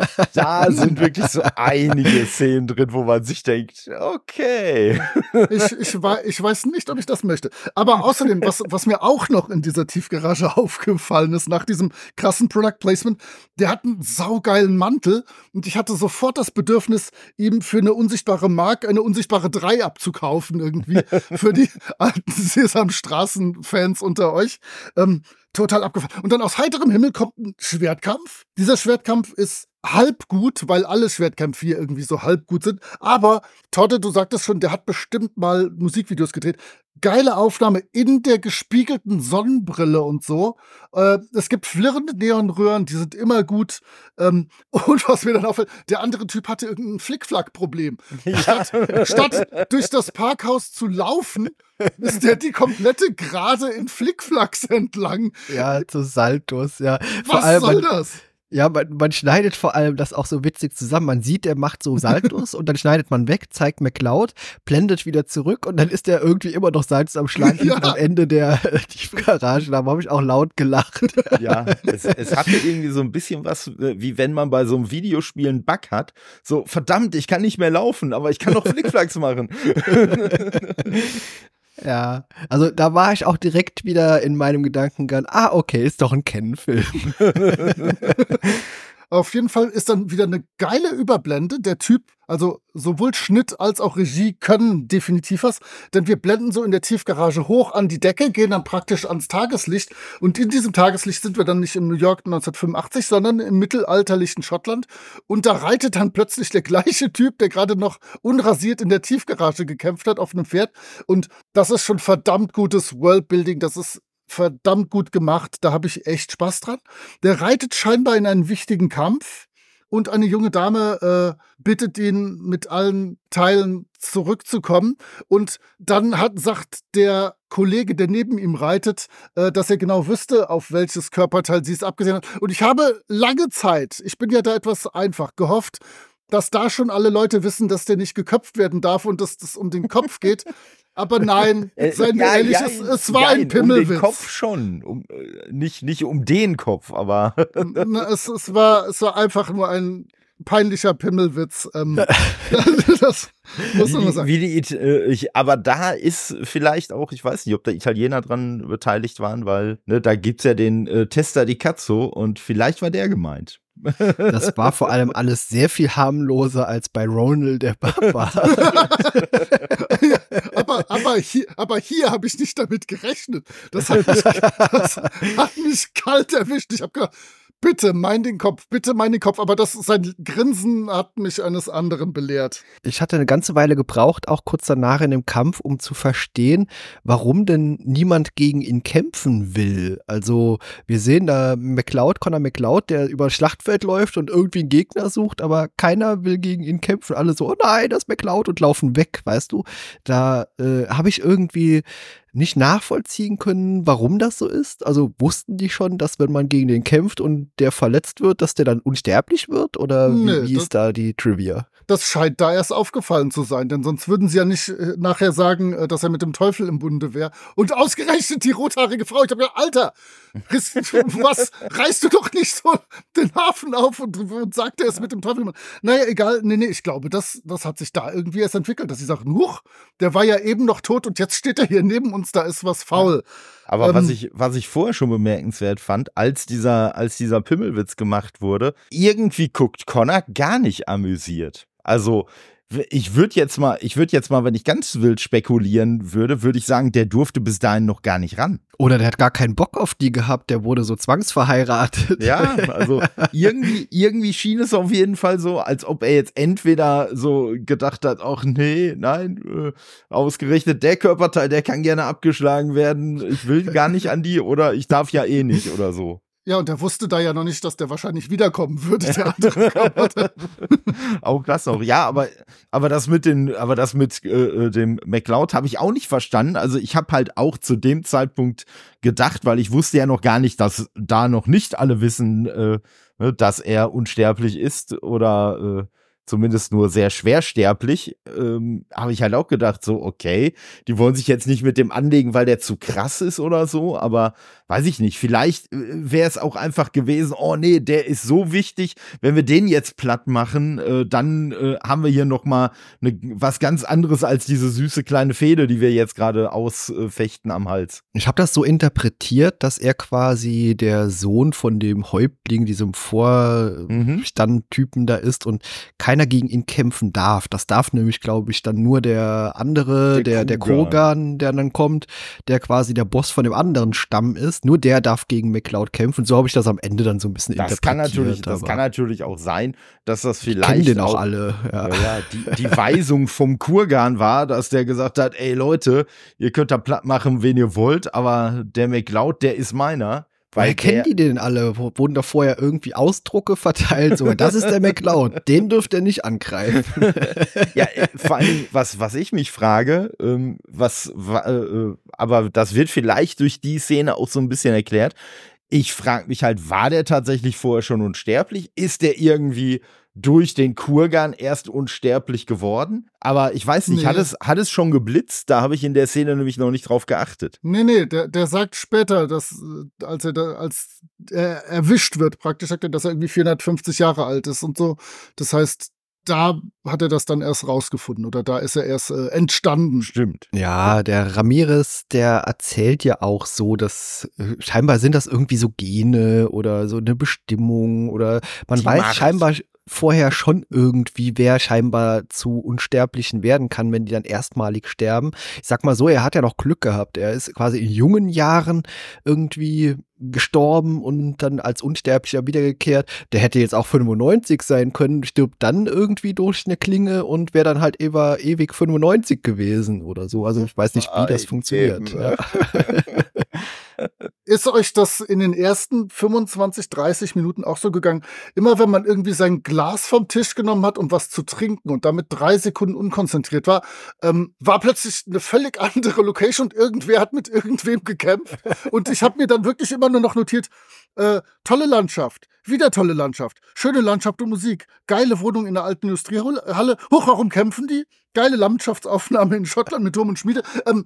[0.33, 5.01] da sind wirklich so einige Szenen drin, wo man sich denkt, okay.
[5.49, 7.49] Ich, ich, ich weiß nicht, ob ich das möchte.
[7.75, 12.49] Aber außerdem, was, was mir auch noch in dieser Tiefgarage aufgefallen ist, nach diesem krassen
[12.49, 13.21] Product Placement,
[13.57, 18.49] der hat einen saugeilen Mantel und ich hatte sofort das Bedürfnis, ihm für eine unsichtbare
[18.49, 21.01] Mark eine unsichtbare 3 abzukaufen irgendwie.
[21.35, 24.59] für die alten Sesamstraßen-Fans unter euch.
[24.95, 25.23] Ähm,
[25.55, 26.21] total abgefahren.
[26.23, 28.43] Und dann aus heiterem Himmel kommt ein Schwertkampf.
[28.57, 32.79] Dieser Schwertkampf ist halb gut, weil alle Schwertkämpfe hier irgendwie so halb gut sind.
[32.99, 33.41] Aber
[33.71, 36.57] Todde, du sagtest schon, der hat bestimmt mal Musikvideos gedreht.
[37.01, 40.57] Geile Aufnahme in der gespiegelten Sonnenbrille und so.
[40.93, 43.79] Äh, es gibt flirrende Neonröhren, die sind immer gut.
[44.17, 47.97] Ähm, und was mir dann auffällt, der andere Typ hatte irgendein Flickflack-Problem.
[48.25, 48.39] Ja.
[48.39, 48.71] Statt,
[49.03, 51.49] statt durch das Parkhaus zu laufen,
[51.97, 55.31] ist der die komplette Gerade in Flickflacks entlang.
[55.53, 56.99] Ja, zu Saltos, ja.
[57.25, 58.13] Was soll das?
[58.55, 61.07] Ja, man, man, schneidet vor allem das auch so witzig zusammen.
[61.07, 64.31] Man sieht, er macht so Saltos und dann schneidet man weg, zeigt McCloud,
[64.63, 67.75] blendet wieder zurück und dann ist er irgendwie immer noch Saltos am Schlag ja.
[67.83, 69.71] am Ende der Tiefgarage.
[69.71, 71.05] Da habe ich auch laut gelacht.
[71.39, 74.75] Ja, es, es hatte irgendwie so ein bisschen was, äh, wie wenn man bei so
[74.75, 76.13] einem Videospiel einen Bug hat.
[76.43, 79.49] So, verdammt, ich kann nicht mehr laufen, aber ich kann noch Flickflacks machen.
[81.83, 86.13] Ja, also da war ich auch direkt wieder in meinem Gedankengang, ah, okay, ist doch
[86.13, 86.85] ein Ken-Film.
[89.09, 91.59] Auf jeden Fall ist dann wieder eine geile Überblende.
[91.59, 95.59] Der Typ, also sowohl Schnitt als auch Regie können definitiv was,
[95.93, 99.27] denn wir blenden so in der Tiefgarage hoch an die Decke, gehen dann praktisch ans
[99.27, 103.59] Tageslicht und in diesem Tageslicht sind wir dann nicht in New York 1985, sondern im
[103.59, 104.87] mittelalterlichen Schottland
[105.27, 109.65] und da reitet dann plötzlich der gleiche Typ, der gerade noch unrasiert in der Tiefgarage
[109.65, 110.71] gekämpft hat auf einem Pferd
[111.07, 115.57] und das ist schon verdammt gutes Worldbuilding, das ist verdammt gut gemacht.
[115.61, 116.79] Da habe ich echt Spaß dran.
[117.23, 119.47] Der reitet scheinbar in einen wichtigen Kampf
[119.89, 124.97] und eine junge Dame äh, bittet ihn mit allen Teilen zurückzukommen.
[125.27, 130.49] Und dann hat, sagt der Kollege, der neben ihm reitet, äh, dass er genau wüsste,
[130.49, 132.27] auf welches Körperteil sie es abgesehen hat.
[132.41, 135.77] Und ich habe lange Zeit, ich bin ja da etwas einfach, gehofft,
[136.29, 139.55] dass da schon alle Leute wissen, dass der nicht geköpft werden darf und dass das
[139.55, 140.43] um den Kopf geht.
[140.95, 143.87] Aber nein, äh, seien wir ja, ehrlich, ja, es, es, war nein, ein Pimmelwitz.
[143.87, 147.35] Um den Kopf schon, um, äh, nicht, nicht um den Kopf, aber.
[147.53, 150.07] Na, es, es, war, es war einfach nur ein
[150.43, 151.69] peinlicher Pimmelwitz.
[151.75, 151.95] Ähm,
[152.99, 153.29] das
[153.73, 154.27] muss man sagen.
[154.27, 158.21] Wie die, äh, ich, aber da ist vielleicht auch, ich weiß nicht, ob da Italiener
[158.21, 162.81] dran beteiligt waren, weil ne, da es ja den äh, Tester di Cazzo und vielleicht
[162.81, 163.59] war der gemeint.
[164.17, 168.31] Das war vor allem alles sehr viel harmloser als bei Ronald der Barbar.
[170.01, 170.19] ja,
[170.55, 173.45] aber, aber hier, aber hier habe ich nicht damit gerechnet.
[173.71, 176.73] Das hat mich, das hat mich kalt erwischt.
[176.73, 177.13] Ich habe gedacht,
[177.61, 179.39] bitte mein den Kopf, bitte mein den Kopf.
[179.39, 182.63] Aber das, sein Grinsen hat mich eines anderen belehrt.
[182.83, 186.67] Ich hatte eine ganze Weile gebraucht, auch kurz danach in dem Kampf, um zu verstehen,
[187.03, 189.99] warum denn niemand gegen ihn kämpfen will.
[190.07, 194.69] Also wir sehen da McLeod, Conor McLeod, der über das Schlachtfeld läuft und irgendwie einen
[194.69, 197.15] Gegner sucht, aber keiner will gegen ihn kämpfen.
[197.15, 199.63] Alle so, oh nein, das ist McLeod und laufen weg, weißt du.
[200.03, 201.83] Da äh, habe ich irgendwie
[202.35, 204.85] nicht nachvollziehen können, warum das so ist?
[204.85, 208.53] Also wussten die schon, dass wenn man gegen den kämpft und der verletzt wird, dass
[208.55, 209.77] der dann unsterblich wird?
[209.77, 211.67] Oder wie, nee, wie ist da die Trivia?
[211.87, 215.31] Das scheint da erst aufgefallen zu sein, denn sonst würden sie ja nicht äh, nachher
[215.31, 217.31] sagen, äh, dass er mit dem Teufel im Bunde wäre.
[217.55, 219.23] Und ausgerechnet die rothaarige Frau.
[219.23, 219.93] Ich habe gedacht, Alter,
[220.33, 222.73] was reißt du doch nicht so
[223.15, 225.45] den Hafen auf und, und sagt er es mit dem Teufel?
[225.81, 226.41] Naja, egal.
[226.43, 229.33] Nee, nee, ich glaube, das, das hat sich da irgendwie erst entwickelt, dass sie sagen,
[229.33, 229.61] huch,
[229.99, 232.63] der war ja eben noch tot und jetzt steht er hier neben uns, da ist
[232.63, 233.23] was faul.
[233.65, 237.95] Aber ähm, was ich, was ich vorher schon bemerkenswert fand, als dieser, als dieser Pimmelwitz
[237.95, 241.67] gemacht wurde, irgendwie guckt Connor gar nicht amüsiert.
[241.83, 242.27] Also,
[242.89, 246.57] ich würde jetzt mal, ich würde jetzt mal, wenn ich ganz wild spekulieren würde, würde
[246.57, 248.59] ich sagen, der durfte bis dahin noch gar nicht ran.
[248.79, 252.23] Oder der hat gar keinen Bock auf die gehabt, der wurde so zwangsverheiratet.
[252.23, 257.09] Ja, also irgendwie, irgendwie schien es auf jeden Fall so, als ob er jetzt entweder
[257.15, 259.71] so gedacht hat, ach nee, nein, äh,
[260.09, 264.73] ausgerechnet der Körperteil, der kann gerne abgeschlagen werden, ich will gar nicht an die oder
[264.73, 266.21] ich darf ja eh nicht oder so.
[266.47, 270.31] Ja, und der wusste da ja noch nicht, dass der wahrscheinlich wiederkommen würde, der andere
[271.21, 271.81] Auch das noch.
[271.81, 272.27] Ja, aber,
[272.69, 276.07] aber das mit den, aber das mit äh, äh dem McLeod habe ich auch nicht
[276.07, 276.55] verstanden.
[276.55, 278.67] Also ich habe halt auch zu dem Zeitpunkt
[279.01, 282.79] gedacht, weil ich wusste ja noch gar nicht, dass da noch nicht alle wissen, äh,
[283.17, 285.95] ne, dass er unsterblich ist oder äh,
[286.25, 290.53] zumindest nur sehr schwersterblich, ähm, habe ich halt auch gedacht, so, okay,
[290.87, 293.97] die wollen sich jetzt nicht mit dem anlegen, weil der zu krass ist oder so,
[293.97, 294.33] aber
[294.67, 298.51] weiß ich nicht, vielleicht äh, wäre es auch einfach gewesen, oh nee, der ist so
[298.51, 302.71] wichtig, wenn wir den jetzt platt machen, äh, dann äh, haben wir hier noch mal
[302.99, 307.69] ne, was ganz anderes als diese süße kleine Fehde, die wir jetzt gerade ausfechten am
[307.69, 308.03] Hals.
[308.13, 315.03] Ich habe das so interpretiert, dass er quasi der Sohn von dem Häuptling, diesem Vorstandtypen
[315.03, 315.07] mhm.
[315.07, 315.63] da ist und
[316.15, 317.47] keiner gegen ihn kämpfen darf.
[317.49, 321.73] Das darf nämlich, glaube ich, dann nur der andere, der, der, der Krogan, der dann
[321.73, 322.07] kommt,
[322.47, 324.63] der quasi der Boss von dem anderen Stamm ist.
[324.63, 326.23] Nur der darf gegen McCloud kämpfen.
[326.23, 327.81] So habe ich das am Ende dann so ein bisschen das interpretiert.
[327.81, 329.75] Kann natürlich, das kann natürlich auch sein,
[330.05, 330.87] dass das vielleicht.
[330.87, 331.55] Den auch, auch alle.
[331.71, 331.89] Ja.
[331.89, 336.05] ja die, die Weisung vom Kurgan war, dass der gesagt hat: Ey Leute,
[336.37, 340.27] ihr könnt da platt machen, wen ihr wollt, aber der McCloud, der ist meiner.
[340.55, 341.77] Weil Woher kennen die den alle?
[341.77, 344.17] Wurden da vorher irgendwie Ausdrucke verteilt?
[344.17, 345.45] So, das ist der McLeod.
[345.47, 347.13] Den dürft ihr nicht angreifen.
[347.75, 351.13] ja, äh, vor allem, was, was ich mich frage, ähm, was,
[351.45, 355.13] äh, äh, aber das wird vielleicht durch die Szene auch so ein bisschen erklärt.
[355.69, 358.71] Ich frage mich halt, war der tatsächlich vorher schon unsterblich?
[358.75, 359.81] Ist der irgendwie
[360.15, 363.09] durch den Kurgan erst unsterblich geworden.
[363.19, 364.05] Aber ich weiß nicht, nee.
[364.05, 365.49] hat, es, hat es schon geblitzt?
[365.49, 367.59] Da habe ich in der Szene nämlich noch nicht drauf geachtet.
[367.61, 372.39] Nee, nee, der, der sagt später, dass, äh, als er da, als er erwischt wird,
[372.39, 374.95] praktisch sagt er, dass er irgendwie 450 Jahre alt ist und so.
[375.35, 375.91] Das heißt,
[376.23, 380.01] da hat er das dann erst rausgefunden oder da ist er erst äh, entstanden.
[380.01, 380.47] Stimmt.
[380.53, 385.69] Ja, der Ramirez, der erzählt ja auch so, dass äh, scheinbar sind das irgendwie so
[385.69, 389.15] Gene oder so eine Bestimmung oder man Die weiß Macht.
[389.15, 389.53] scheinbar
[389.87, 395.31] vorher schon irgendwie, wer scheinbar zu Unsterblichen werden kann, wenn die dann erstmalig sterben.
[395.61, 397.17] Ich sag mal so, er hat ja noch Glück gehabt.
[397.17, 398.83] Er ist quasi in jungen Jahren
[399.25, 403.09] irgendwie gestorben und dann als Unsterblicher wiedergekehrt.
[403.31, 407.65] Der hätte jetzt auch 95 sein können, stirbt dann irgendwie durch eine Klinge und wäre
[407.65, 410.45] dann halt ever, ewig 95 gewesen oder so.
[410.45, 412.13] Also ich weiß nicht, wie das funktioniert.
[412.13, 412.35] Ja.
[414.45, 418.23] Ist euch das in den ersten 25, 30 Minuten auch so gegangen?
[418.55, 422.05] Immer wenn man irgendwie sein Glas vom Tisch genommen hat, um was zu trinken und
[422.05, 423.83] damit drei Sekunden unkonzentriert war,
[424.21, 428.57] ähm, war plötzlich eine völlig andere Location und irgendwer hat mit irgendwem gekämpft.
[428.91, 430.67] Und ich habe mir dann wirklich immer nur noch notiert,
[431.15, 436.07] äh, tolle Landschaft, wieder tolle Landschaft, schöne Landschaft und Musik, geile Wohnung in der alten
[436.07, 436.97] Industriehalle.
[437.11, 438.05] Hoch, warum kämpfen die?
[438.33, 440.63] Geile Landschaftsaufnahme in Schottland mit Turm und Schmiede.
[440.85, 441.05] Ähm,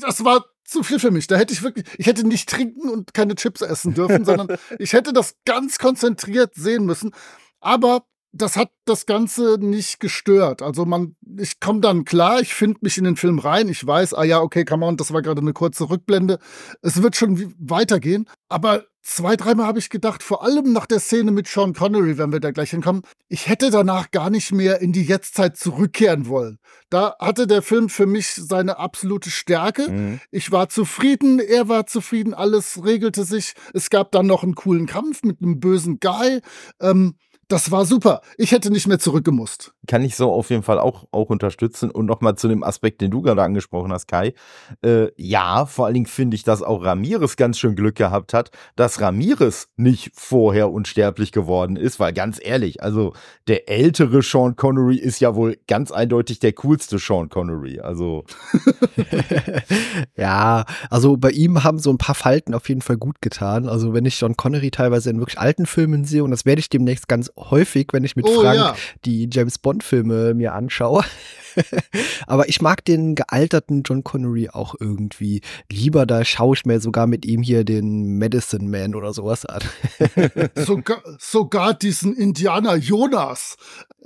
[0.00, 1.26] das war zu viel für mich.
[1.26, 4.92] Da hätte ich wirklich, ich hätte nicht trinken und keine Chips essen dürfen, sondern ich
[4.92, 7.12] hätte das ganz konzentriert sehen müssen.
[7.60, 10.62] Aber das hat das Ganze nicht gestört.
[10.62, 14.14] Also man, ich komme dann klar, ich finde mich in den Film rein, ich weiß,
[14.14, 16.38] ah ja, okay, come on, das war gerade eine kurze Rückblende.
[16.82, 18.26] Es wird schon weitergehen.
[18.48, 22.32] Aber zwei, dreimal habe ich gedacht, vor allem nach der Szene mit Sean Connery, wenn
[22.32, 26.58] wir da gleich hinkommen, ich hätte danach gar nicht mehr in die Jetztzeit zurückkehren wollen.
[26.88, 29.90] Da hatte der Film für mich seine absolute Stärke.
[29.90, 30.20] Mhm.
[30.30, 33.54] Ich war zufrieden, er war zufrieden, alles regelte sich.
[33.74, 36.40] Es gab dann noch einen coolen Kampf mit einem bösen Guy.
[36.80, 37.16] Ähm,
[37.50, 38.22] das war super.
[38.38, 39.72] Ich hätte nicht mehr zurückgemusst.
[39.90, 41.90] Kann ich so auf jeden Fall auch, auch unterstützen.
[41.90, 44.34] Und nochmal zu dem Aspekt, den du gerade angesprochen hast, Kai.
[44.84, 48.52] Äh, ja, vor allen Dingen finde ich, dass auch Ramirez ganz schön Glück gehabt hat,
[48.76, 53.14] dass Ramirez nicht vorher unsterblich geworden ist, weil ganz ehrlich, also
[53.48, 57.80] der ältere Sean Connery ist ja wohl ganz eindeutig der coolste Sean Connery.
[57.80, 58.22] Also.
[60.16, 63.68] ja, also bei ihm haben so ein paar Falten auf jeden Fall gut getan.
[63.68, 66.68] Also wenn ich Sean Connery teilweise in wirklich alten Filmen sehe, und das werde ich
[66.68, 68.76] demnächst ganz häufig, wenn ich mit oh, Frank ja.
[69.04, 71.04] die James Bond-Filme mir anschaue.
[72.26, 75.40] Aber ich mag den gealterten John Connery auch irgendwie
[75.70, 76.06] lieber.
[76.06, 79.60] Da schaue ich mir sogar mit ihm hier den Medicine Man oder sowas an.
[80.54, 83.56] sogar, sogar diesen Indianer Jonas.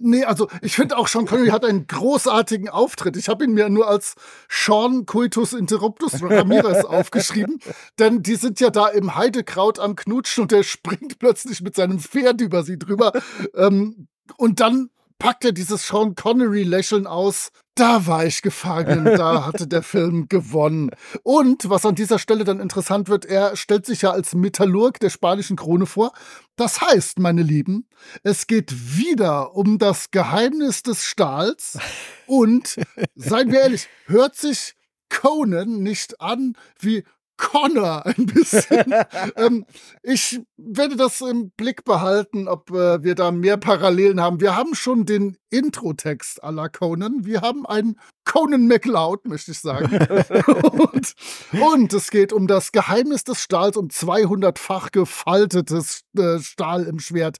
[0.00, 3.16] Nee, also ich finde auch Sean Connery hat einen großartigen Auftritt.
[3.16, 4.14] Ich habe ihn mir nur als
[4.48, 7.60] Sean Coitus Interruptus Ramirez aufgeschrieben,
[7.98, 12.00] denn die sind ja da im Heidekraut am Knutschen und der springt plötzlich mit seinem
[12.00, 13.12] Pferd über sie drüber.
[13.54, 14.88] Ähm, und dann
[15.24, 17.50] packt er dieses Sean Connery-Lächeln aus.
[17.74, 20.90] Da war ich gefangen, da hatte der Film gewonnen.
[21.22, 25.08] Und was an dieser Stelle dann interessant wird, er stellt sich ja als Metallurg der
[25.08, 26.12] spanischen Krone vor.
[26.56, 27.88] Das heißt, meine Lieben,
[28.22, 31.78] es geht wieder um das Geheimnis des Stahls.
[32.26, 32.76] Und,
[33.14, 34.74] seien wir ehrlich, hört sich
[35.08, 37.02] Conan nicht an wie
[37.36, 38.94] Connor ein bisschen.
[39.36, 39.66] ähm,
[40.02, 44.40] ich werde das im Blick behalten, ob äh, wir da mehr Parallelen haben.
[44.40, 47.24] Wir haben schon den Intro-Text à la Conan.
[47.24, 49.96] Wir haben einen Conan McLeod, möchte ich sagen.
[50.46, 51.14] und,
[51.60, 57.38] und, es geht um das Geheimnis des Stahls, um 200-fach gefaltetes äh, Stahl im Schwert.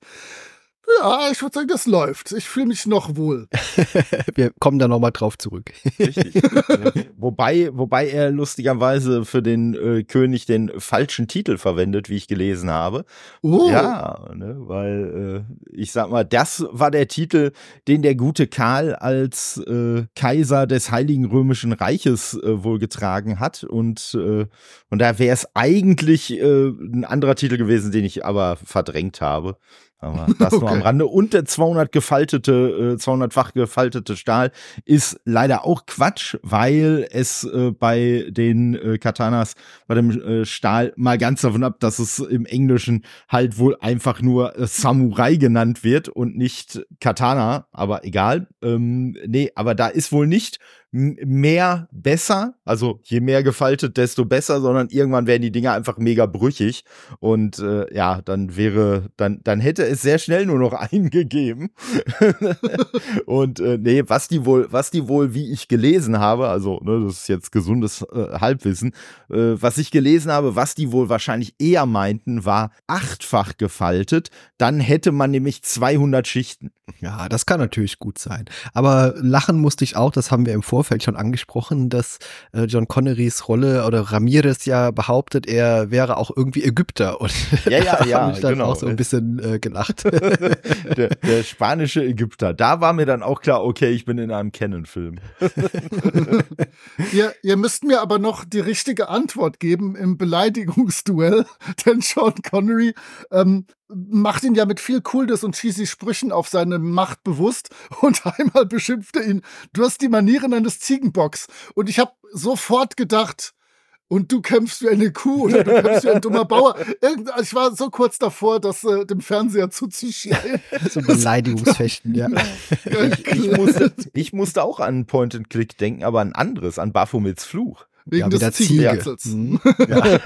[1.01, 2.33] Ja, ich würde sagen, das läuft.
[2.33, 3.49] Ich fühle mich noch wohl.
[4.35, 5.73] Wir kommen da nochmal drauf zurück.
[5.99, 6.35] Richtig.
[7.17, 12.71] wobei, wobei er lustigerweise für den äh, König den falschen Titel verwendet, wie ich gelesen
[12.71, 13.05] habe.
[13.43, 13.69] Oh.
[13.71, 17.53] Ja, ne, weil äh, ich sag mal, das war der Titel,
[17.89, 23.65] den der gute Karl als äh, Kaiser des Heiligen Römischen Reiches äh, wohl getragen hat.
[23.65, 24.47] Und, äh,
[24.91, 29.57] und da wäre es eigentlich äh, ein anderer Titel gewesen, den ich aber verdrängt habe.
[29.99, 30.65] Aber das okay.
[30.65, 31.07] nur am Rande.
[31.07, 34.51] Und der 200 gefaltete, äh, 200-fach gefaltete Stahl
[34.85, 39.55] ist leider auch Quatsch, weil es äh, bei den äh, Katanas,
[39.87, 44.21] bei dem äh, Stahl mal ganz davon ab, dass es im Englischen halt wohl einfach
[44.21, 48.49] nur äh, Samurai genannt wird und nicht Katana, aber egal.
[48.63, 50.59] Ähm, nee, aber da ist wohl nicht
[50.95, 56.27] mehr besser, also je mehr gefaltet, desto besser, sondern irgendwann werden die Dinger einfach mega
[56.27, 56.85] brüchig
[57.19, 61.71] und äh, ja, dann wäre, dann, dann hätte es sehr schnell nur noch eingegeben.
[63.27, 67.05] und äh, nee, was die wohl, was die wohl, wie ich gelesen habe, also ne,
[67.05, 68.93] das ist jetzt gesundes äh, Halbwissen,
[69.31, 74.79] äh, was ich gelesen habe, was die wohl wahrscheinlich eher meinten, war achtfach gefaltet, dann
[74.79, 76.71] hätte man nämlich 200 Schichten.
[77.01, 78.45] Ja, das kann natürlich gut sein.
[78.75, 82.19] Aber lachen musste ich auch, das haben wir im Vorfeld Vorfeld schon angesprochen, dass
[82.53, 87.23] äh, John Connerys Rolle oder Ramirez ja behauptet, er wäre auch irgendwie Ägypter.
[87.23, 87.33] Und
[87.65, 88.67] ja, ja, ja, ich dann genau.
[88.67, 90.05] auch so ein bisschen äh, gelacht.
[90.05, 92.53] der, der, spanische Ägypter.
[92.53, 95.17] Da war mir dann auch klar, okay, ich bin in einem Canon-Film.
[97.13, 101.47] ihr, ihr müsst mir aber noch die richtige Antwort geben im Beleidigungsduell,
[101.87, 102.95] denn John Connery
[103.31, 107.71] ähm, macht ihn ja mit viel Coolness und cheesy Sprüchen auf seine Macht bewusst
[108.01, 109.43] und einmal beschimpft er ihn,
[109.73, 111.47] du hast die Manieren eines Ziegenbocks.
[111.75, 113.55] Und ich habe sofort gedacht,
[114.09, 116.77] und du kämpfst wie eine Kuh oder du kämpfst wie ein dummer Bauer.
[117.01, 120.61] Irgend, also ich war so kurz davor, das äh, dem Fernseher zuzuschreien.
[120.91, 122.29] So Beleidigungsfechten, ja.
[122.85, 127.87] ich, ich, musste, ich musste auch an Point-and-Click denken, aber ein anderes, an Baphomets Fluch.
[128.07, 129.25] Wegen ja, des Ziegenwetzels.
[129.27, 129.61] Mhm.
[129.89, 130.19] Ja.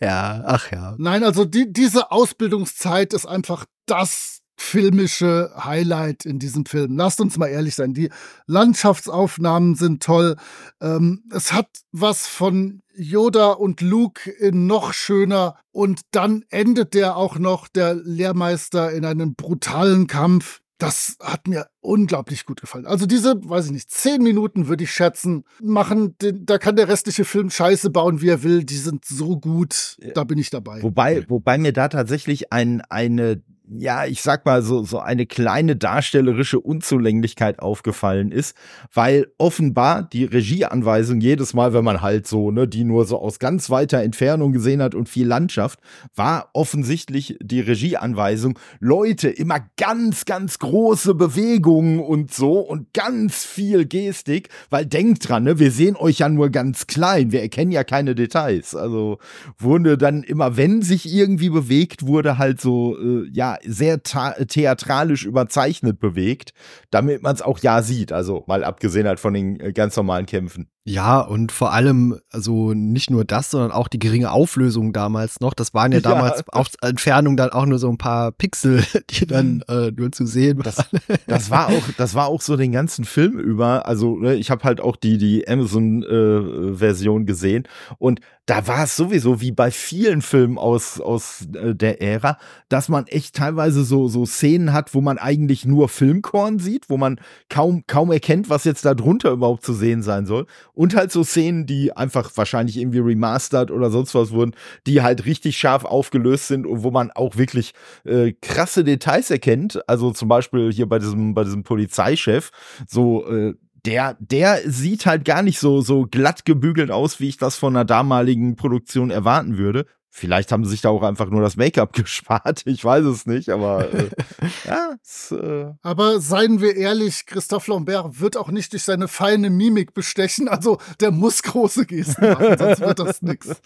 [0.00, 0.94] ja, ach ja.
[0.98, 6.96] Nein, also die, diese Ausbildungszeit ist einfach das filmische Highlight in diesem Film.
[6.96, 7.94] Lasst uns mal ehrlich sein.
[7.94, 8.10] Die
[8.46, 10.36] Landschaftsaufnahmen sind toll.
[10.80, 15.56] Ähm, es hat was von Yoda und Luke in noch schöner.
[15.70, 20.60] Und dann endet der auch noch, der Lehrmeister, in einem brutalen Kampf.
[20.78, 22.86] Das hat mir unglaublich gut gefallen.
[22.86, 26.88] Also diese, weiß ich nicht, zehn Minuten würde ich schätzen, machen, den, da kann der
[26.88, 28.62] restliche Film Scheiße bauen, wie er will.
[28.62, 30.80] Die sind so gut, da bin ich dabei.
[30.82, 35.76] Wobei, wobei mir da tatsächlich ein, eine ja, ich sag mal, so, so eine kleine
[35.76, 38.56] darstellerische Unzulänglichkeit aufgefallen ist,
[38.92, 43.38] weil offenbar die Regieanweisung jedes Mal, wenn man halt so, ne, die nur so aus
[43.38, 45.80] ganz weiter Entfernung gesehen hat und viel Landschaft,
[46.14, 53.84] war offensichtlich die Regieanweisung, Leute, immer ganz, ganz große Bewegungen und so und ganz viel
[53.84, 57.84] Gestik, weil denkt dran, ne, wir sehen euch ja nur ganz klein, wir erkennen ja
[57.84, 58.74] keine Details.
[58.74, 59.18] Also
[59.58, 66.00] wurde dann immer, wenn sich irgendwie bewegt, wurde halt so, äh, ja, sehr theatralisch überzeichnet
[66.00, 66.52] bewegt,
[66.90, 68.12] damit man es auch ja sieht.
[68.12, 70.70] Also mal abgesehen halt von den äh, ganz normalen Kämpfen.
[70.88, 75.52] Ja, und vor allem, also nicht nur das, sondern auch die geringe Auflösung damals noch.
[75.52, 76.44] Das waren ja damals ja.
[76.48, 79.74] auf Entfernung dann auch nur so ein paar Pixel, die dann mhm.
[79.74, 80.64] äh, nur zu sehen waren.
[80.64, 80.88] Das,
[81.26, 83.86] das, war auch, das war auch so den ganzen Film über.
[83.86, 88.96] Also ne, ich habe halt auch die die Amazon-Version äh, gesehen und da war es
[88.96, 92.38] sowieso wie bei vielen Filmen aus aus äh, der Ära,
[92.70, 96.96] dass man echt teilweise so so Szenen hat, wo man eigentlich nur Filmkorn sieht, wo
[96.96, 97.20] man
[97.50, 100.46] kaum kaum erkennt, was jetzt da drunter überhaupt zu sehen sein soll
[100.78, 104.54] und halt so Szenen, die einfach wahrscheinlich irgendwie remastered oder sonst was wurden,
[104.86, 107.72] die halt richtig scharf aufgelöst sind und wo man auch wirklich
[108.04, 109.80] äh, krasse Details erkennt.
[109.88, 112.52] Also zum Beispiel hier bei diesem, bei diesem Polizeichef,
[112.86, 117.38] so, äh, der, der sieht halt gar nicht so, so glatt gebügelt aus, wie ich
[117.38, 119.84] das von einer damaligen Produktion erwarten würde.
[120.10, 122.62] Vielleicht haben sie sich da auch einfach nur das Make-up gespart.
[122.64, 124.10] Ich weiß es nicht, aber äh,
[124.66, 124.94] ja.
[125.02, 129.94] Es, äh aber seien wir ehrlich, Christophe Lambert wird auch nicht durch seine feine Mimik
[129.94, 130.48] bestechen.
[130.48, 133.60] Also der muss große Gesten machen, sonst wird das nix.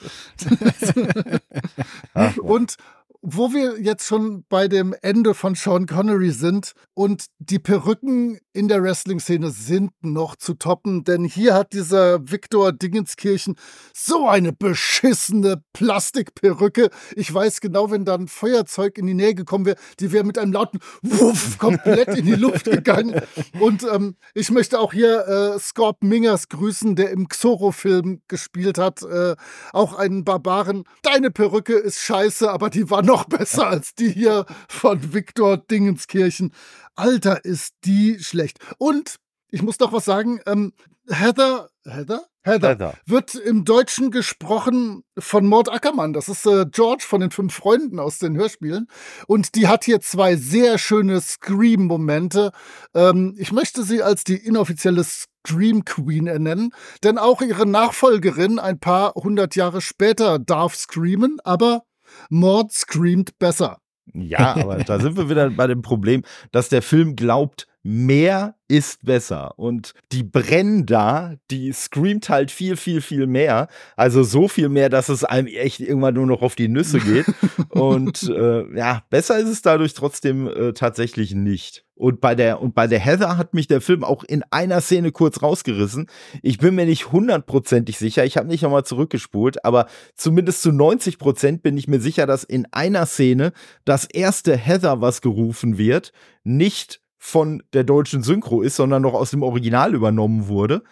[2.40, 2.76] und
[3.22, 8.66] wo wir jetzt schon bei dem Ende von Sean Connery sind und die Perücken in
[8.66, 13.54] der Wrestling-Szene sind noch zu toppen, denn hier hat dieser Viktor Dingenskirchen
[13.94, 16.90] so eine beschissene Plastikperücke.
[17.14, 20.36] Ich weiß genau, wenn da ein Feuerzeug in die Nähe gekommen wäre, die wäre mit
[20.36, 23.22] einem lauten Wuff komplett in die Luft gegangen.
[23.60, 29.02] Und ähm, ich möchte auch hier äh, Scorp Mingers grüßen, der im Xoro-Film gespielt hat.
[29.02, 29.36] Äh,
[29.72, 30.84] auch einen Barbaren.
[31.02, 36.52] Deine Perücke ist scheiße, aber die war noch besser als die hier von Viktor Dingenskirchen.
[36.94, 38.58] Alter, ist die schlecht.
[38.78, 39.16] Und
[39.50, 40.72] ich muss doch was sagen, ähm,
[41.08, 42.26] Heather, Heather?
[42.44, 42.94] Heather, Heather.
[43.06, 46.12] wird im Deutschen gesprochen von Mord Ackermann.
[46.12, 48.88] Das ist äh, George von den fünf Freunden aus den Hörspielen.
[49.28, 52.50] Und die hat hier zwei sehr schöne Scream-Momente.
[52.94, 56.70] Ähm, ich möchte sie als die inoffizielle Scream Queen ernennen,
[57.04, 61.82] denn auch ihre Nachfolgerin ein paar hundert Jahre später darf screamen, aber
[62.30, 63.78] Mord screamt besser.
[64.12, 69.04] Ja, aber da sind wir wieder bei dem Problem, dass der Film glaubt, mehr ist
[69.04, 69.58] besser.
[69.58, 73.68] Und die Brenda, die screamt halt viel, viel, viel mehr.
[73.96, 77.26] Also so viel mehr, dass es einem echt irgendwann nur noch auf die Nüsse geht.
[77.70, 81.84] und äh, ja, besser ist es dadurch trotzdem äh, tatsächlich nicht.
[81.94, 85.12] Und bei der, und bei der Heather hat mich der Film auch in einer Szene
[85.12, 86.06] kurz rausgerissen.
[86.42, 88.24] Ich bin mir nicht hundertprozentig sicher.
[88.24, 92.42] Ich habe nicht nochmal zurückgespult, aber zumindest zu 90 Prozent bin ich mir sicher, dass
[92.42, 93.52] in einer Szene
[93.84, 96.12] das erste Heather, was gerufen wird,
[96.42, 100.82] nicht von der deutschen Synchro ist, sondern noch aus dem Original übernommen wurde.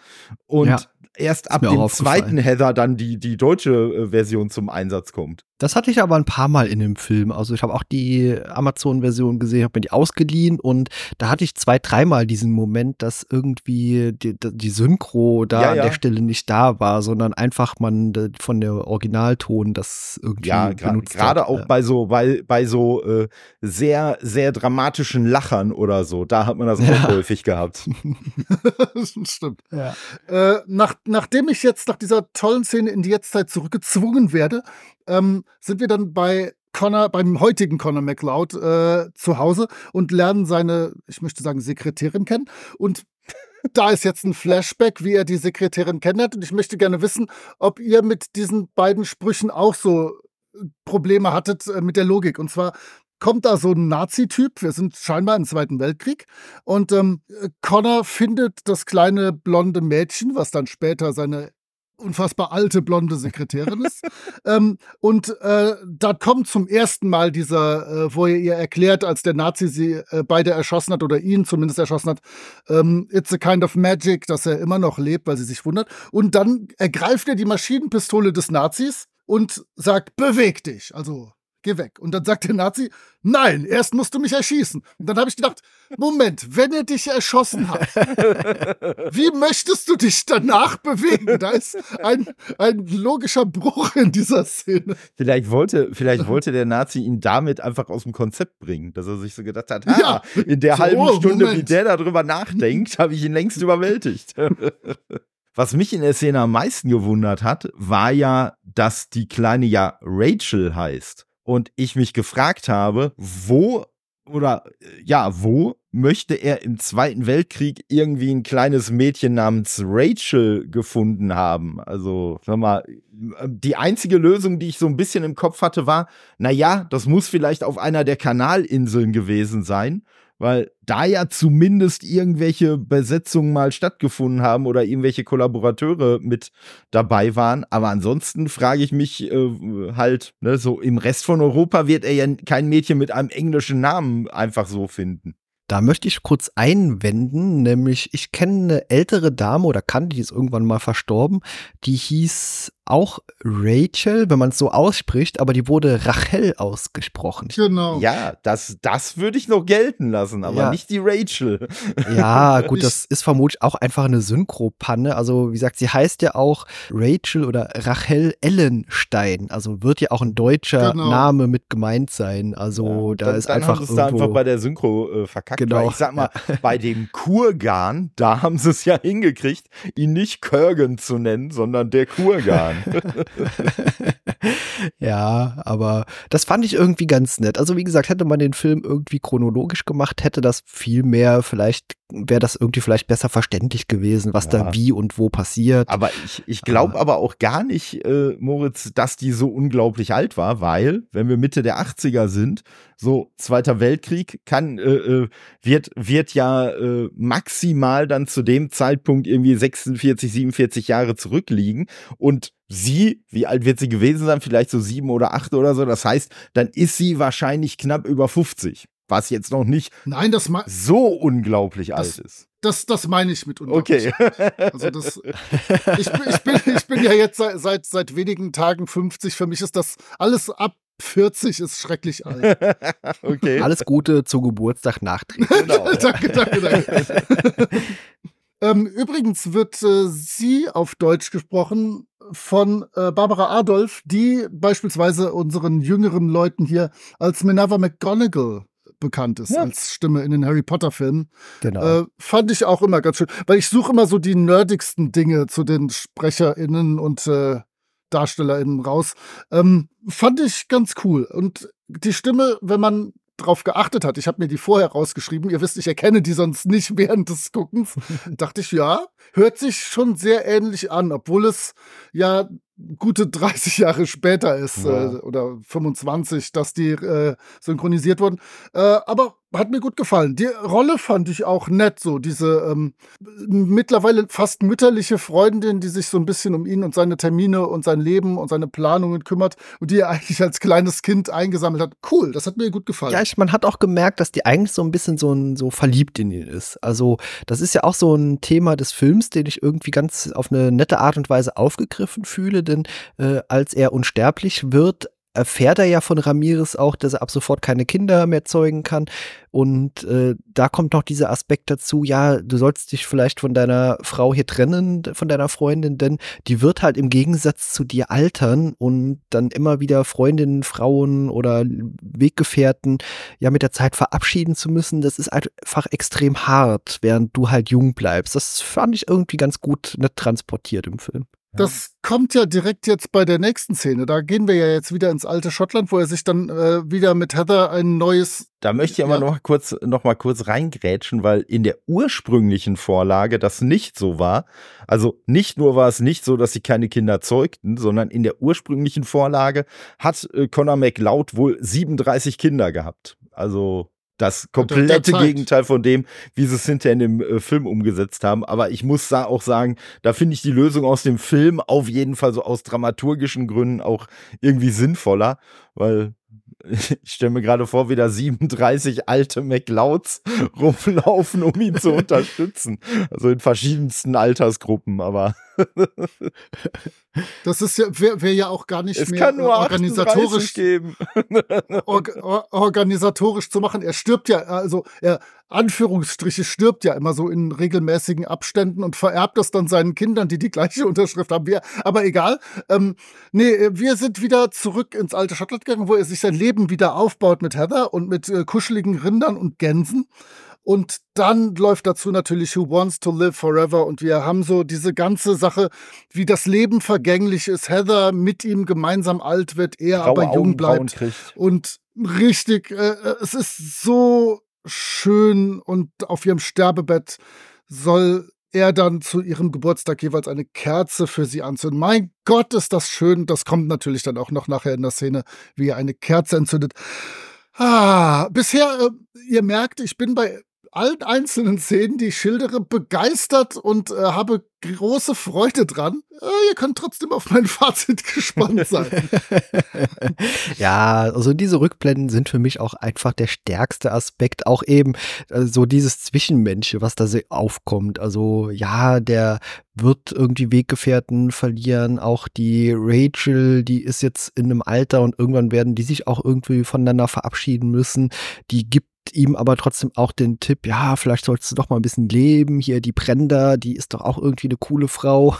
[0.47, 0.79] Und Ja,
[1.17, 5.43] erst ab dem zweiten Heather dann die, die deutsche äh, Version zum Einsatz kommt.
[5.61, 7.31] Das hatte ich aber ein paar Mal in dem Film.
[7.31, 10.89] Also ich habe auch die Amazon-Version gesehen, habe mir die ausgeliehen und
[11.19, 15.77] da hatte ich zwei, dreimal diesen Moment, dass irgendwie die, die Synchro da Ja, an
[15.77, 15.83] ja.
[15.83, 21.13] der Stelle nicht da war, sondern einfach man von der Originalton das irgendwie Ja, benutzt
[21.15, 21.47] gerade hat.
[21.47, 21.65] auch Ja.
[21.65, 23.27] bei so, bei, bei so äh,
[23.61, 27.03] sehr, sehr dramatischen Lachern oder so, da hat man das Ja.
[27.05, 27.87] auch häufig gehabt.
[29.25, 29.61] Stimmt.
[29.71, 29.93] Ja.
[30.27, 34.63] Äh, nach, nachdem ich jetzt nach dieser tollen Szene in die Jetztzeit zurückgezwungen werde,
[35.11, 40.45] ähm, sind wir dann bei Connor, beim heutigen Connor McLeod äh, zu Hause und lernen
[40.45, 42.45] seine, ich möchte sagen, Sekretärin kennen.
[42.77, 43.03] Und
[43.73, 46.35] da ist jetzt ein Flashback, wie er die Sekretärin kennenlernt.
[46.35, 47.27] Und ich möchte gerne wissen,
[47.59, 50.11] ob ihr mit diesen beiden Sprüchen auch so
[50.53, 52.39] äh, Probleme hattet äh, mit der Logik.
[52.39, 52.73] Und zwar
[53.19, 56.25] kommt da so ein Nazi-Typ, wir sind scheinbar im Zweiten Weltkrieg,
[56.63, 57.21] und ähm,
[57.61, 61.51] Connor findet das kleine blonde Mädchen, was dann später seine
[62.01, 64.01] unfassbar alte blonde Sekretärin ist.
[64.45, 69.21] ähm, und äh, da kommt zum ersten Mal dieser, äh, wo er ihr erklärt, als
[69.21, 72.19] der Nazi sie äh, beide erschossen hat oder ihn zumindest erschossen hat,
[72.67, 75.87] ähm, it's a kind of magic, dass er immer noch lebt, weil sie sich wundert.
[76.11, 80.93] Und dann ergreift er die Maschinenpistole des Nazis und sagt, beweg dich.
[80.93, 81.31] Also
[81.63, 81.99] geh weg.
[81.99, 82.89] Und dann sagt der Nazi,
[83.21, 84.81] nein, erst musst du mich erschießen.
[84.97, 85.61] Und dann habe ich gedacht,
[85.97, 87.87] Moment, wenn er dich erschossen hat,
[89.11, 91.39] wie möchtest du dich danach bewegen?
[91.39, 94.95] Da ist ein, ein logischer Bruch in dieser Szene.
[95.15, 99.17] Vielleicht wollte, vielleicht wollte der Nazi ihn damit einfach aus dem Konzept bringen, dass er
[99.17, 99.99] sich so gedacht hat, ha,
[100.35, 101.69] Ja, in der so, halben Stunde, wie Moment.
[101.69, 104.33] der darüber nachdenkt, habe ich ihn längst überwältigt.
[105.53, 109.97] Was mich in der Szene am meisten gewundert hat, war ja, dass die Kleine ja
[110.01, 111.27] Rachel heißt.
[111.43, 113.85] Und ich mich gefragt habe, wo
[114.29, 120.69] oder äh, ja, wo möchte er im Zweiten Weltkrieg irgendwie ein kleines Mädchen namens Rachel
[120.69, 121.79] gefunden haben?
[121.81, 122.83] Also, sag mal,
[123.45, 127.07] die einzige Lösung, die ich so ein bisschen im Kopf hatte, war, na ja, das
[127.07, 130.03] muss vielleicht auf einer der Kanalinseln gewesen sein,
[130.41, 136.51] weil da ja zumindest irgendwelche Besetzungen mal stattgefunden haben oder irgendwelche Kollaborateure mit
[136.89, 137.63] dabei waren.
[137.69, 142.13] Aber ansonsten frage ich mich äh, halt, ne, so im Rest von Europa wird er
[142.13, 145.35] ja kein Mädchen mit einem englischen Namen einfach so finden.
[145.67, 150.31] Da möchte ich kurz einwenden, nämlich ich kenne eine ältere Dame oder kannte, die ist
[150.31, 151.41] irgendwann mal verstorben,
[151.83, 157.47] die hieß auch Rachel, wenn man es so ausspricht, aber die wurde Rachel ausgesprochen.
[157.55, 157.99] Genau.
[157.99, 160.69] Ja, das, das würde ich noch gelten lassen, aber Ja.
[160.71, 161.67] nicht die Rachel.
[162.15, 165.15] Ja, gut, Ich- das ist vermutlich auch einfach eine Synchropanne.
[165.15, 169.47] Also, wie gesagt, sie heißt ja auch Rachel oder Rachel Ellenstein.
[169.51, 171.09] Also wird ja auch ein deutscher Genau.
[171.09, 172.55] Name mit gemeint sein.
[172.55, 175.11] Also, da dann, ist dann einfach haben sie es da irgendwo einfach bei der Synchro
[175.23, 175.59] äh, verkackt.
[175.59, 176.29] Genau, Weil ich sag mal,
[176.61, 181.89] bei dem Kurgan, da haben sie es ja hingekriegt, ihn nicht Kurgan zu nennen, sondern
[181.89, 182.70] der Kurgan.
[184.99, 187.57] Ja, aber das fand ich irgendwie ganz nett.
[187.57, 191.93] Also wie gesagt, hätte man den Film irgendwie chronologisch gemacht, hätte das viel mehr vielleicht
[192.11, 194.51] wäre das irgendwie vielleicht besser verständlich gewesen, was ja.
[194.51, 195.89] da wie und wo passiert.
[195.89, 200.37] Aber ich, ich glaube aber auch gar nicht, äh, Moritz, dass die so unglaublich alt
[200.37, 202.63] war, weil, wenn wir Mitte der 80er sind,
[202.97, 205.29] so Zweiter Weltkrieg kann, äh, äh,
[205.63, 211.87] wird, wird ja äh, maximal dann zu dem Zeitpunkt irgendwie 46, 47 Jahre zurückliegen
[212.17, 214.41] und sie, wie alt wird sie gewesen sein?
[214.41, 215.85] Vielleicht so sieben oder acht oder so.
[215.85, 220.49] Das heißt, dann ist sie wahrscheinlich knapp über 50 was jetzt noch nicht Nein, das
[220.65, 222.47] so unglaublich das, alt ist.
[222.61, 224.07] Das, das meine ich mit unglaublich.
[224.07, 224.41] Okay.
[224.57, 225.21] Also das,
[225.97, 229.35] ich, ich, bin, ich bin ja jetzt seit, seit, seit wenigen Tagen 50.
[229.35, 232.57] Für mich ist das alles ab 40 ist schrecklich alt.
[233.21, 233.59] okay.
[233.61, 235.49] Alles Gute zu Geburtstag nachträglich.
[235.61, 235.91] Genau.
[236.01, 237.69] danke, danke, danke.
[238.61, 245.81] ähm, übrigens wird äh, sie auf Deutsch gesprochen von äh, Barbara Adolf, die beispielsweise unseren
[245.81, 248.65] jüngeren Leuten hier als Minerva McGonagall
[249.01, 249.61] bekannt ist ja.
[249.61, 251.29] als Stimme in den Harry Potter Filmen.
[251.59, 252.01] Genau.
[252.01, 255.47] Äh, fand ich auch immer ganz schön, weil ich suche immer so die nerdigsten Dinge
[255.47, 257.59] zu den SprecherInnen und äh,
[258.11, 259.13] DarstellerInnen raus.
[259.51, 261.25] Ähm, fand ich ganz cool.
[261.25, 265.61] Und die Stimme, wenn man drauf geachtet hat, ich habe mir die vorher rausgeschrieben, ihr
[265.61, 267.95] wisst, ich erkenne die sonst nicht während des Guckens,
[268.29, 271.73] dachte ich, ja, hört sich schon sehr ähnlich an, obwohl es
[272.13, 272.47] ja
[272.97, 275.13] gute 30 Jahre später ist ja.
[275.13, 278.39] äh, oder 25, dass die äh, synchronisiert wurden.
[278.73, 280.35] Äh, aber hat mir gut gefallen.
[280.35, 282.93] Die Rolle fand ich auch nett, so diese ähm,
[283.47, 287.83] mittlerweile fast mütterliche Freundin, die sich so ein bisschen um ihn und seine Termine und
[287.83, 291.93] sein Leben und seine Planungen kümmert und die er eigentlich als kleines Kind eingesammelt hat.
[292.09, 293.11] Cool, das hat mir gut gefallen.
[293.11, 295.69] Ja, ich, man hat auch gemerkt, dass die eigentlich so ein bisschen so, ein, so
[295.69, 296.81] verliebt in ihn ist.
[296.81, 300.51] Also das ist ja auch so ein Thema des Films, den ich irgendwie ganz auf
[300.51, 302.83] eine nette Art und Weise aufgegriffen fühle, denn
[303.17, 307.61] äh, als er unsterblich wird, erfährt er ja von Ramirez auch, dass er ab sofort
[307.61, 309.05] keine Kinder mehr zeugen kann.
[309.51, 313.97] Und äh, da kommt noch dieser Aspekt dazu, ja, du sollst dich vielleicht von deiner
[314.01, 316.17] Frau hier trennen, von deiner Freundin, denn
[316.47, 321.63] die wird halt im Gegensatz zu dir altern und dann immer wieder Freundinnen, Frauen oder
[322.01, 322.97] Weggefährten
[323.39, 325.01] ja mit der Zeit verabschieden zu müssen.
[325.01, 328.35] Das ist einfach extrem hart, während du halt jung bleibst.
[328.35, 331.25] Das fand ich irgendwie ganz gut nicht transportiert im Film.
[331.53, 334.05] Das kommt ja direkt jetzt bei der nächsten Szene.
[334.05, 337.13] Da gehen wir ja jetzt wieder ins alte Schottland, wo er sich dann äh, wieder
[337.13, 338.47] mit Heather ein neues.
[338.61, 339.19] Da möchte ich aber ja.
[339.19, 344.17] noch mal kurz, noch mal kurz reingrätschen, weil in der ursprünglichen Vorlage das nicht so
[344.17, 344.45] war.
[344.87, 348.41] Also nicht nur war es nicht so, dass sie keine Kinder zeugten, sondern in der
[348.41, 349.65] ursprünglichen Vorlage
[349.99, 353.17] hat äh, Conor McLeod wohl 37 Kinder gehabt.
[353.31, 353.91] Also
[354.21, 356.05] das komplette Gegenteil von dem,
[356.35, 358.45] wie sie es hinterher in dem äh, Film umgesetzt haben.
[358.45, 361.89] Aber ich muss da auch sagen, da finde ich die Lösung aus dem Film auf
[361.89, 364.07] jeden Fall so aus dramaturgischen Gründen auch
[364.39, 365.39] irgendwie sinnvoller,
[365.73, 366.13] weil
[367.03, 370.21] ich stelle mir gerade vor, wie da 37 alte McLeods
[370.59, 372.79] rumlaufen, um ihn zu unterstützen.
[373.09, 375.35] Also in verschiedensten Altersgruppen, aber.
[377.43, 380.95] Das ist ja, wäre wär ja auch gar nicht es mehr kann nur organisatorisch geben.
[381.85, 383.81] Or, or, organisatorisch zu machen.
[383.81, 385.19] Er stirbt ja, also er
[385.51, 390.39] Anführungsstriche stirbt ja immer so in regelmäßigen Abständen und vererbt das dann seinen Kindern, die
[390.39, 391.47] die gleiche Unterschrift haben.
[391.47, 392.39] Wir, aber egal.
[392.69, 392.95] Ähm,
[393.31, 396.95] nee, wir sind wieder zurück ins alte Schottland gegangen, wo er sich sein Leben wieder
[396.95, 400.07] aufbaut mit Heather und mit äh, kuscheligen Rindern und Gänsen.
[400.63, 403.85] Und dann läuft dazu natürlich Who Wants to Live Forever.
[403.87, 405.69] Und wir haben so diese ganze Sache,
[406.11, 407.69] wie das Leben vergänglich ist.
[407.69, 410.95] Heather mit ihm gemeinsam alt wird, er Graue aber jung bleibt.
[411.35, 417.17] Und richtig, äh, äh, es ist so schön und auf ihrem Sterbebett
[417.67, 421.79] soll er dann zu ihrem Geburtstag jeweils eine Kerze für sie anzünden.
[421.79, 423.25] Mein Gott, ist das schön.
[423.25, 425.23] Das kommt natürlich dann auch noch nachher in der Szene,
[425.55, 426.73] wie er eine Kerze entzündet.
[427.53, 428.89] Ah, bisher, äh,
[429.29, 430.41] ihr merkt, ich bin bei
[430.71, 436.01] allen einzelnen Szenen, die ich schildere, begeistert und äh, habe große Freude dran.
[436.21, 439.09] Äh, ihr könnt trotzdem auf mein Fazit gespannt sein.
[440.57, 444.47] ja, also diese Rückblenden sind für mich auch einfach der stärkste Aspekt.
[444.47, 444.93] Auch eben
[445.29, 447.99] äh, so dieses Zwischenmensch, was da aufkommt.
[447.99, 449.39] Also ja, der
[449.73, 451.99] wird irgendwie Weggefährten verlieren.
[451.99, 456.23] Auch die Rachel, die ist jetzt in einem Alter und irgendwann werden die sich auch
[456.23, 458.09] irgendwie voneinander verabschieden müssen.
[458.51, 461.81] Die gibt ihm aber trotzdem auch den Tipp, ja, vielleicht sollst du doch mal ein
[461.81, 462.59] bisschen leben.
[462.59, 465.35] Hier die Brenda, die ist doch auch irgendwie eine coole Frau.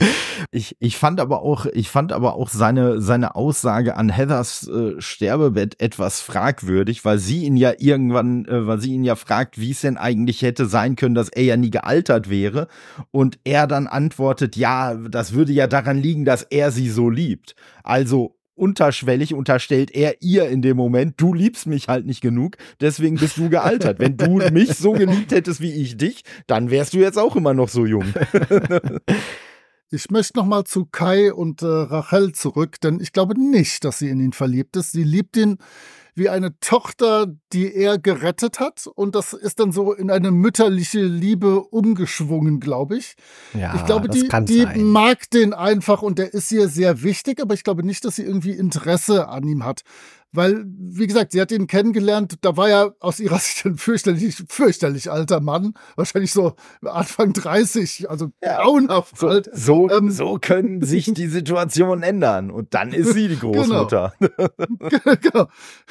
[0.50, 5.00] ich, ich fand aber auch, ich fand aber auch seine, seine Aussage an Heathers äh,
[5.00, 9.70] Sterbebett etwas fragwürdig, weil sie ihn ja irgendwann, äh, weil sie ihn ja fragt, wie
[9.70, 12.68] es denn eigentlich hätte sein können, dass er ja nie gealtert wäre.
[13.10, 17.54] Und er dann antwortet, ja, das würde ja daran liegen, dass er sie so liebt.
[17.82, 23.16] Also unterschwellig unterstellt er ihr in dem Moment, du liebst mich halt nicht genug, deswegen
[23.16, 23.98] bist du gealtert.
[23.98, 27.54] Wenn du mich so geliebt hättest wie ich dich, dann wärst du jetzt auch immer
[27.54, 28.04] noch so jung.
[29.90, 34.00] Ich möchte noch mal zu Kai und äh, Rachel zurück, denn ich glaube nicht, dass
[34.00, 34.90] sie in ihn verliebt ist.
[34.90, 35.58] Sie liebt ihn
[36.14, 38.86] wie eine Tochter, die er gerettet hat.
[38.86, 43.16] Und das ist dann so in eine mütterliche Liebe umgeschwungen, glaube ich.
[43.52, 44.82] Ja, ich glaube, die, die sein.
[44.84, 48.22] mag den einfach und der ist ihr sehr wichtig, aber ich glaube nicht, dass sie
[48.22, 49.82] irgendwie Interesse an ihm hat.
[50.34, 54.42] Weil, wie gesagt, sie hat ihn kennengelernt, da war er aus ihrer Sicht ein fürchterlich,
[54.48, 55.74] fürchterlich alter Mann.
[55.96, 56.54] Wahrscheinlich so
[56.84, 58.62] Anfang 30, also Ja.
[58.62, 59.48] grauenhaft So, alt.
[59.52, 62.50] so, Ähm, so können sich die Situationen ändern.
[62.50, 64.12] Und dann ist sie die Großmutter.
[65.20, 65.46] genau,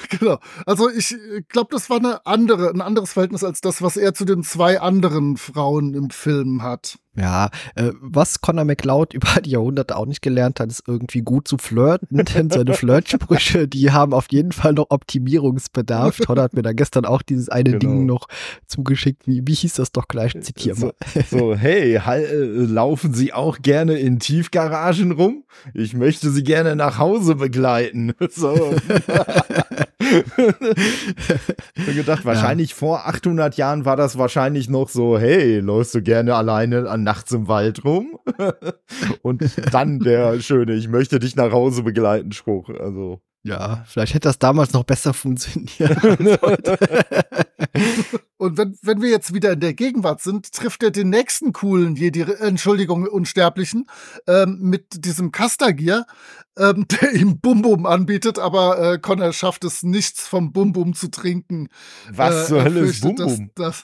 [0.09, 0.39] genau.
[0.65, 1.15] Also ich
[1.49, 4.79] glaube, das war eine andere, ein anderes Verhältnis als das, was er zu den zwei
[4.81, 6.97] anderen Frauen im Film hat.
[7.15, 11.47] Ja, äh, was Conor McLeod über die Jahrhunderte auch nicht gelernt hat, ist irgendwie gut
[11.47, 16.17] zu flirten, denn seine Flirtsprüche, die haben auf jeden Fall noch Optimierungsbedarf.
[16.17, 17.79] Todd hat mir da gestern auch dieses eine Genau.
[17.79, 18.27] Ding noch
[18.67, 19.27] zugeschickt.
[19.27, 20.33] Wie, wie hieß das doch gleich?
[20.41, 20.93] Zitier mal.
[21.29, 22.35] So, so hey, hal- äh,
[22.65, 25.43] laufen Sie auch gerne in Tiefgaragen rum?
[25.73, 28.13] Ich möchte Sie gerne nach Hause begleiten.
[28.31, 28.73] So.
[31.75, 36.01] ich hab gedacht, wahrscheinlich vor 800 Jahren war das wahrscheinlich noch so, hey, läufst du
[36.01, 38.19] gerne alleine an nachts im Wald rum?
[39.21, 39.43] Und
[39.73, 42.69] dann der schöne, ich möchte dich nach Hause begleiten Spruch.
[42.69, 43.21] Also.
[43.45, 46.01] Ja, vielleicht hätte das damals noch besser funktioniert.
[48.37, 51.95] Und wenn, wenn wir jetzt wieder in der Gegenwart sind, trifft er den nächsten coolen
[51.95, 53.87] Jedi, Entschuldigung, Unsterblichen,
[54.27, 56.05] ähm, mit diesem Castagier,
[56.57, 61.69] ähm, der ihm Bum-Bum anbietet, aber äh, Connor schafft es nichts vom Bum-Bum zu trinken.
[62.11, 63.77] Was Äh, zur Hölle ist fürchtet, Bum dass-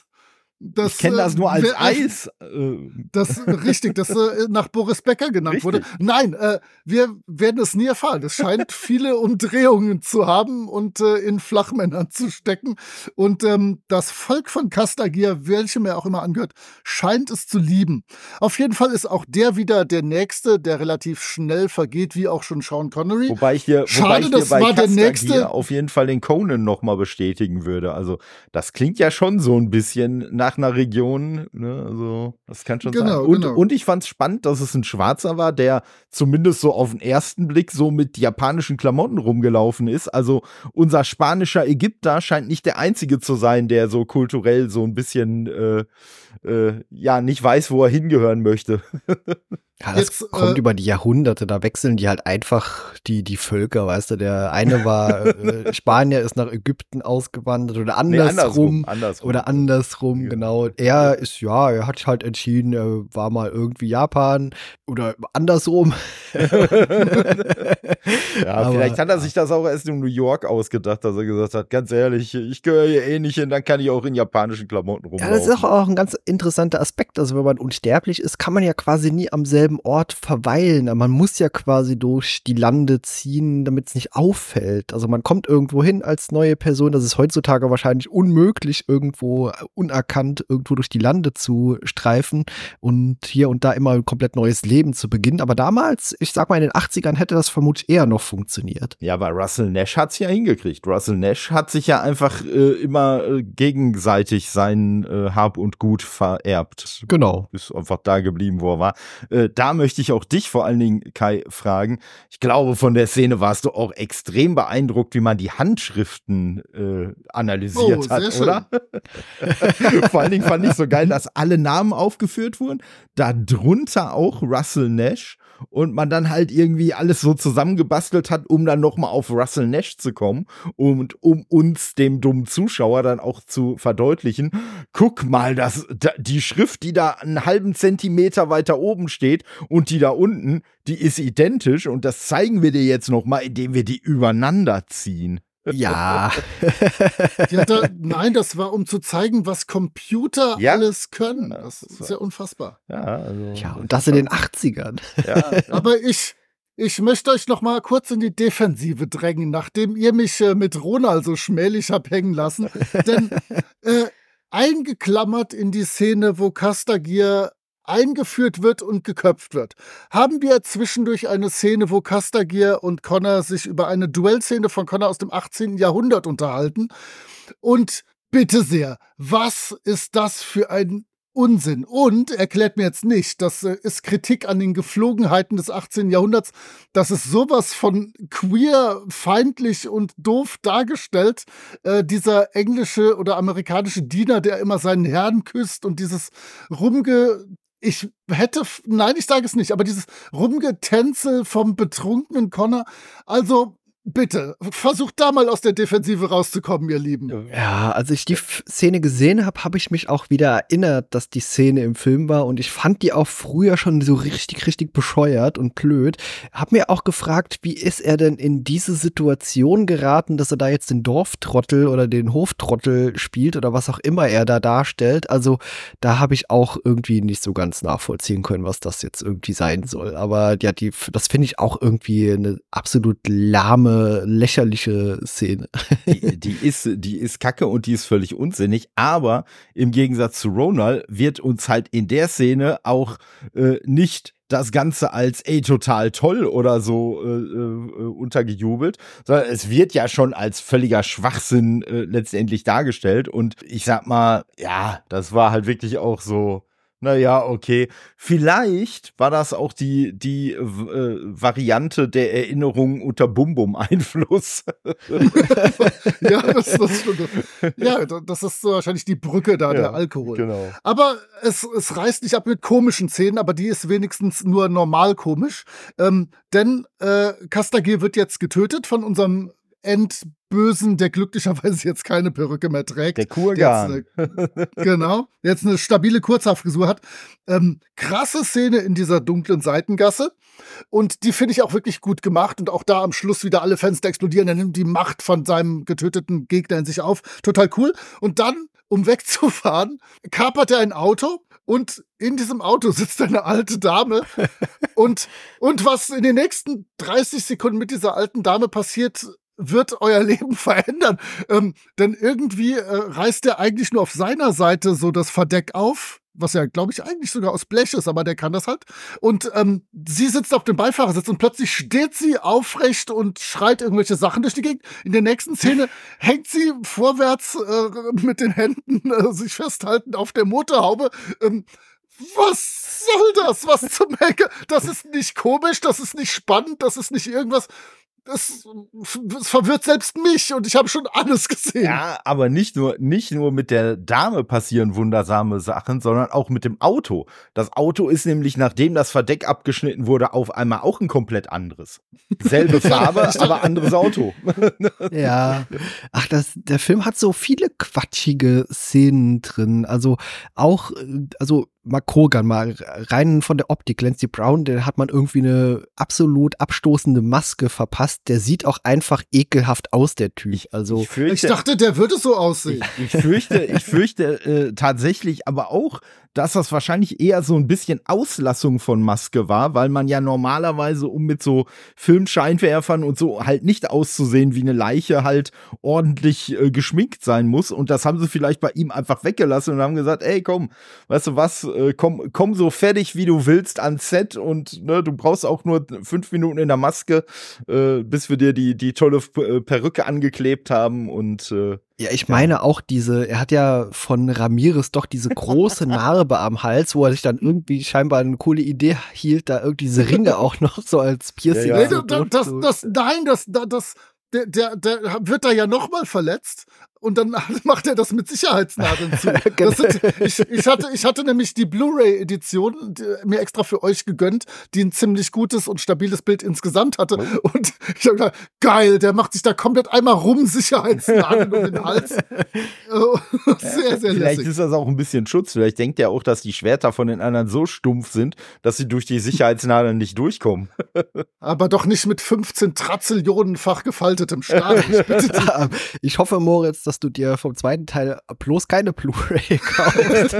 [0.62, 2.26] Dass, Ich kenne das äh, nur als wer- Eis.
[2.40, 2.76] Äh,
[3.12, 5.64] Das richtig, das äh, nach Boris Becker genannt Richtig.
[5.64, 5.82] wurde.
[5.98, 6.36] Nein,
[6.84, 8.22] wir werden es nie erfahren.
[8.22, 12.74] Es scheint viele Umdrehungen zu haben und in Flachmännern zu stecken.
[13.14, 16.52] Und ähm, das Volk von Castagier, welchem er auch immer angehört,
[16.84, 18.04] scheint es zu lieben.
[18.40, 22.42] Auf jeden Fall ist auch der wieder der Nächste, der relativ schnell vergeht, wie auch
[22.42, 23.30] schon Sean Connery.
[23.30, 26.20] Wobei ich dir, Schade, wobei ich dir das war der nächste- auf jeden Fall den
[26.20, 27.94] Conan noch mal bestätigen würde.
[27.94, 28.18] Also
[28.52, 31.46] das klingt ja schon so ein bisschen nach einer Region.
[31.52, 31.84] Ne?
[31.86, 33.26] Also das kann schon Genau, sein.
[33.26, 33.54] Und, genau.
[33.54, 37.00] und ich fand es spannend, dass es ein Schwarzer war, der zumindest so auf den
[37.00, 40.08] ersten Blick so mit japanischen Klamotten rumgelaufen ist.
[40.08, 40.42] Also
[40.72, 45.46] unser spanischer Ägypter scheint nicht der einzige zu sein, der so kulturell so ein bisschen
[45.46, 45.84] äh,
[46.48, 48.82] äh, ja nicht weiß, wo er hingehören möchte.
[49.82, 53.38] Ja, das Jetzt, kommt äh, über die Jahrhunderte, da wechseln die halt einfach die, die
[53.38, 58.84] Völker, weißt du, der eine war äh, Spanier, ist nach Ägypten ausgewandert oder Nee, andersrum.
[58.86, 59.28] andersrum.
[59.28, 60.28] Oder andersrum, Ja.
[60.28, 60.68] genau.
[60.76, 64.50] Er ist, ja, er hat halt entschieden, er war mal irgendwie Japan
[64.86, 65.94] oder andersrum.
[68.44, 71.24] Ja, Aber- vielleicht hat er sich das auch erst in New York ausgedacht, dass er
[71.24, 74.14] gesagt hat, ganz ehrlich, ich gehöre hier eh nicht hin, dann kann ich auch in
[74.14, 75.32] japanischen Klamotten rumlaufen.
[75.32, 77.18] Ja, das ist auch ein ganz interessanter Aspekt.
[77.18, 80.86] Also wenn man unsterblich ist, kann man ja quasi nie am selben Ort verweilen.
[80.96, 84.92] Man muss ja quasi durch die Lande ziehen, damit es nicht auffällt.
[84.92, 86.92] Also man kommt irgendwo hin als neue Person.
[86.92, 92.44] Das ist heutzutage wahrscheinlich unmöglich, irgendwo unerkannt irgendwo durch die Lande zu streifen
[92.80, 95.40] und hier und da immer ein komplett neues Leben zu beginnen.
[95.40, 98.96] Aber damals, ich sag mal in den 80ern, hätte das vermutlich eher noch funktioniert.
[99.00, 100.86] Ja, aber Russell Nash hat's ja hingekriegt.
[100.86, 106.02] Russell Nash hat sich ja einfach äh, immer äh, gegenseitig sein äh, Hab und Gut
[106.02, 107.04] vererbt.
[107.08, 107.48] Genau.
[107.52, 108.94] Ist einfach da geblieben, wo er war.
[109.60, 111.98] Da möchte ich auch dich vor allen Dingen, Kai, fragen.
[112.30, 117.12] Ich glaube, von der Szene warst du auch extrem beeindruckt, wie man die Handschriften äh,
[117.34, 118.40] analysiert Oh, hat, schön.
[118.40, 118.68] oder?
[120.10, 122.82] vor allen Dingen fand ich so geil, dass alle Namen aufgeführt wurden.
[123.16, 125.36] Darunter auch Russell Nash
[125.68, 129.98] und man dann halt irgendwie alles so zusammengebastelt hat, um dann nochmal auf Russell Nash
[129.98, 130.46] zu kommen
[130.76, 134.50] und um uns, dem dummen Zuschauer, dann auch zu verdeutlichen,
[134.92, 139.90] guck mal, das, da, die Schrift, die da einen halben Zentimeter weiter oben steht und
[139.90, 143.84] die da unten, die ist identisch und das zeigen wir dir jetzt nochmal, indem wir
[143.84, 145.40] die übereinander ziehen.
[145.72, 146.32] Ja.
[147.50, 150.72] Ja, da, nein, das war, um zu zeigen, was Computer Ja.
[150.72, 151.50] alles können.
[151.50, 152.80] Das ist ja unfassbar.
[152.88, 153.52] Ja, also.
[153.54, 154.98] ja, und das in den 80ern.
[155.26, 156.34] Ja, Aber ich,
[156.76, 160.82] ich möchte euch noch mal kurz in die Defensive drängen, nachdem ihr mich äh, mit
[160.82, 162.70] Ronald so schmählich habt hängen lassen.
[163.06, 163.30] Denn
[163.82, 164.06] äh,
[164.50, 167.52] eingeklammert in die Szene, wo Castagier
[167.90, 169.74] eingeführt wird und geköpft wird,
[170.10, 175.08] haben wir zwischendurch eine Szene, wo Castagier und Connor sich über eine Duellszene von Connor
[175.08, 175.76] aus dem 18.
[175.76, 176.88] Jahrhundert unterhalten.
[177.60, 181.84] Und bitte sehr, was ist das für ein Unsinn.
[181.84, 186.10] Und erklärt mir jetzt nicht, das äh, ist Kritik an den Geflogenheiten des 18.
[186.10, 186.50] Jahrhunderts,
[186.92, 191.44] dass es sowas von queer, feindlich und doof dargestellt,
[191.84, 196.30] äh, dieser englische oder amerikanische Diener, der immer seinen Herrn küsst und dieses
[196.68, 197.46] rumge
[197.80, 202.84] ich hätte, nein, ich sage es nicht, aber dieses Rumgetänzel vom betrunkenen Connor,
[203.26, 207.48] also Bitte, versucht da mal aus der Defensive rauszukommen, ihr Lieben.
[207.52, 211.40] Ja, als ich die Szene gesehen habe, habe ich mich auch wieder erinnert, dass die
[211.40, 215.58] Szene im Film war und ich fand die auch früher schon so richtig, richtig bescheuert
[215.58, 216.16] und blöd.
[216.50, 220.68] Hab mir auch gefragt, wie ist er denn in diese Situation geraten, dass er da
[220.70, 225.28] jetzt den Dorftrottel oder den Hoftrottel spielt oder was auch immer er da darstellt.
[225.28, 225.58] Also
[226.00, 229.82] da habe ich auch irgendwie nicht so ganz nachvollziehen können, was das jetzt irgendwie sein
[229.82, 230.16] soll.
[230.16, 233.89] Aber ja, die, das finde ich auch irgendwie eine absolut lahme
[234.24, 235.68] lächerliche Szene.
[236.06, 240.48] Die, die, ist, die ist kacke und die ist völlig unsinnig, aber im Gegensatz zu
[240.48, 243.16] Ronald wird uns halt in der Szene auch
[243.54, 249.70] äh, nicht das Ganze als ey total toll oder so äh, äh, untergejubelt, sondern es
[249.70, 255.32] wird ja schon als völliger Schwachsinn äh, letztendlich dargestellt und ich sag mal, ja, das
[255.32, 256.64] war halt wirklich auch so
[257.00, 257.88] naja, okay.
[258.16, 264.64] Vielleicht war das auch die, die äh, Variante der Erinnerung unter Bum-Bum-Einfluss.
[266.20, 267.04] ja, das, das.
[267.76, 270.36] Ja, das ist wahrscheinlich die Brücke da, ja, der Alkohol.
[270.36, 270.70] Genau.
[270.82, 275.14] Aber es, es reißt nicht ab mit komischen Szenen, aber die ist wenigstens nur normal
[275.14, 275.64] komisch.
[275.98, 279.52] Ähm, denn äh, Kastagir wird jetzt getötet von unserem
[279.82, 283.18] Endbösen, der glücklicherweise jetzt keine Perücke mehr trägt.
[283.18, 284.04] Der Kurgan.
[284.16, 287.00] Eine, genau, jetzt eine stabile Kurzhaarfrisur hat.
[287.46, 290.32] Ähm, krasse Szene in dieser dunklen Seitengasse.
[290.90, 292.60] Und die finde ich auch wirklich gut gemacht.
[292.60, 294.48] Und auch da am Schluss wieder alle Fenster explodieren.
[294.48, 297.22] Er nimmt die Macht von seinem getöteten Gegner in sich auf.
[297.42, 297.92] Total cool.
[298.20, 299.98] Und dann, um wegzufahren,
[300.30, 304.22] kapert er ein Auto und in diesem Auto sitzt eine alte Dame.
[304.96, 305.28] und,
[305.60, 309.24] und was in den nächsten 30 Sekunden mit dieser alten Dame passiert,
[309.60, 311.18] wird euer Leben verändern.
[311.48, 316.20] Ähm, denn irgendwie äh, reißt er eigentlich nur auf seiner Seite so das Verdeck auf,
[316.34, 318.84] was ja, glaube ich, eigentlich sogar aus Blech ist, aber der kann das halt.
[319.20, 324.16] Und ähm, sie sitzt auf dem Beifahrersitz und plötzlich steht sie aufrecht und schreit irgendwelche
[324.16, 324.82] Sachen durch die Gegend.
[325.04, 325.88] In der nächsten Szene
[326.18, 331.10] hängt sie vorwärts äh, mit den Händen äh, sich festhalten auf der Motorhaube.
[331.42, 331.64] Ähm,
[332.36, 333.66] was soll das?
[333.66, 334.50] Was zum Henker?
[334.68, 337.68] Das ist nicht komisch, das ist nicht spannend, das ist nicht irgendwas
[338.24, 338.66] das,
[339.24, 341.84] das, verwirrt selbst mich und ich habe schon alles gesehen.
[341.84, 346.64] Ja, aber nicht nur, nicht nur mit der Dame passieren wundersame Sachen, sondern auch mit
[346.64, 347.26] dem Auto.
[347.54, 352.00] Das Auto ist nämlich, nachdem das Verdeck abgeschnitten wurde, auf einmal auch ein komplett anderes.
[352.42, 354.34] Selbe Farbe, aber anderes Auto.
[355.10, 355.66] ja.
[356.12, 359.84] Ach, das, der Film hat so viele quatschige Szenen drin.
[359.84, 360.16] Also
[360.54, 360.90] auch,
[361.38, 363.98] also mal Kogan, mal rein von der Optik.
[363.98, 368.22] Clancy Brown, der hat man irgendwie eine absolut abstoßende Maske verpasst.
[368.28, 370.50] Der sieht auch einfach ekelhaft aus, der Typ.
[370.72, 372.82] Also ich, fürchte, ich dachte, der würde so aussehen.
[372.98, 376.00] Ich, ich fürchte, ich fürchte äh, tatsächlich aber auch,
[376.34, 381.08] dass das wahrscheinlich eher so ein bisschen Auslassung von Maske war, weil man ja normalerweise,
[381.08, 381.66] um mit so
[381.96, 385.50] Filmscheinwerfern und so halt nicht auszusehen wie eine Leiche, halt
[385.82, 387.72] ordentlich äh, geschminkt sein muss.
[387.72, 390.70] Und das haben sie vielleicht bei ihm einfach weggelassen und haben gesagt, ey, komm,
[391.08, 395.02] weißt du was, äh, komm, komm so fertig, wie du willst ans Set und ne,
[395.02, 397.24] du brauchst auch nur fünf Minuten in der Maske,
[397.66, 402.28] äh, bis wir dir die, die tolle äh, Perücke angeklebt haben und äh, ja, ich
[402.28, 407.04] meine auch diese, er hat ja von Ramirez doch diese große Narbe am Hals, wo
[407.04, 410.80] er sich dann irgendwie scheinbar eine coole Idee hielt, da irgendwie diese Ringe auch noch
[410.82, 411.68] so als Piercing.
[411.68, 411.88] Ja, ja.
[411.88, 413.94] Nee, das, das, das, nein, das, das,
[414.32, 416.64] der, der, der wird da ja nochmal verletzt
[417.00, 417.34] und dann
[417.64, 419.32] macht er das mit Sicherheitsnadeln zu.
[419.56, 419.72] genau.
[419.72, 422.94] sind, ich, ich, hatte, ich hatte nämlich die Blu-ray-Edition
[423.24, 424.44] mir extra für euch gegönnt,
[424.74, 427.18] die ein ziemlich gutes und stabiles Bild insgesamt hatte.
[427.42, 427.50] Oh.
[427.52, 431.84] Und ich habe gedacht, geil, der macht sich da komplett einmal rum Sicherheitsnadeln um den
[431.84, 432.16] Hals.
[432.92, 433.18] Oh,
[433.58, 434.48] sehr, sehr Vielleicht lässig.
[434.48, 435.52] ist das auch ein bisschen Schutz.
[435.52, 438.88] Vielleicht denkt er auch, dass die Schwerter von den anderen so stumpf sind, dass sie
[438.88, 440.70] durch die Sicherheitsnadeln nicht durchkommen.
[441.38, 444.82] Aber doch nicht mit 15 Trazillionenfach gefaltetem Stahl.
[444.90, 445.30] Ich,
[446.02, 450.36] ich hoffe, Moritz, dass du dir vom zweiten Teil bloß keine Blu-ray kaufst,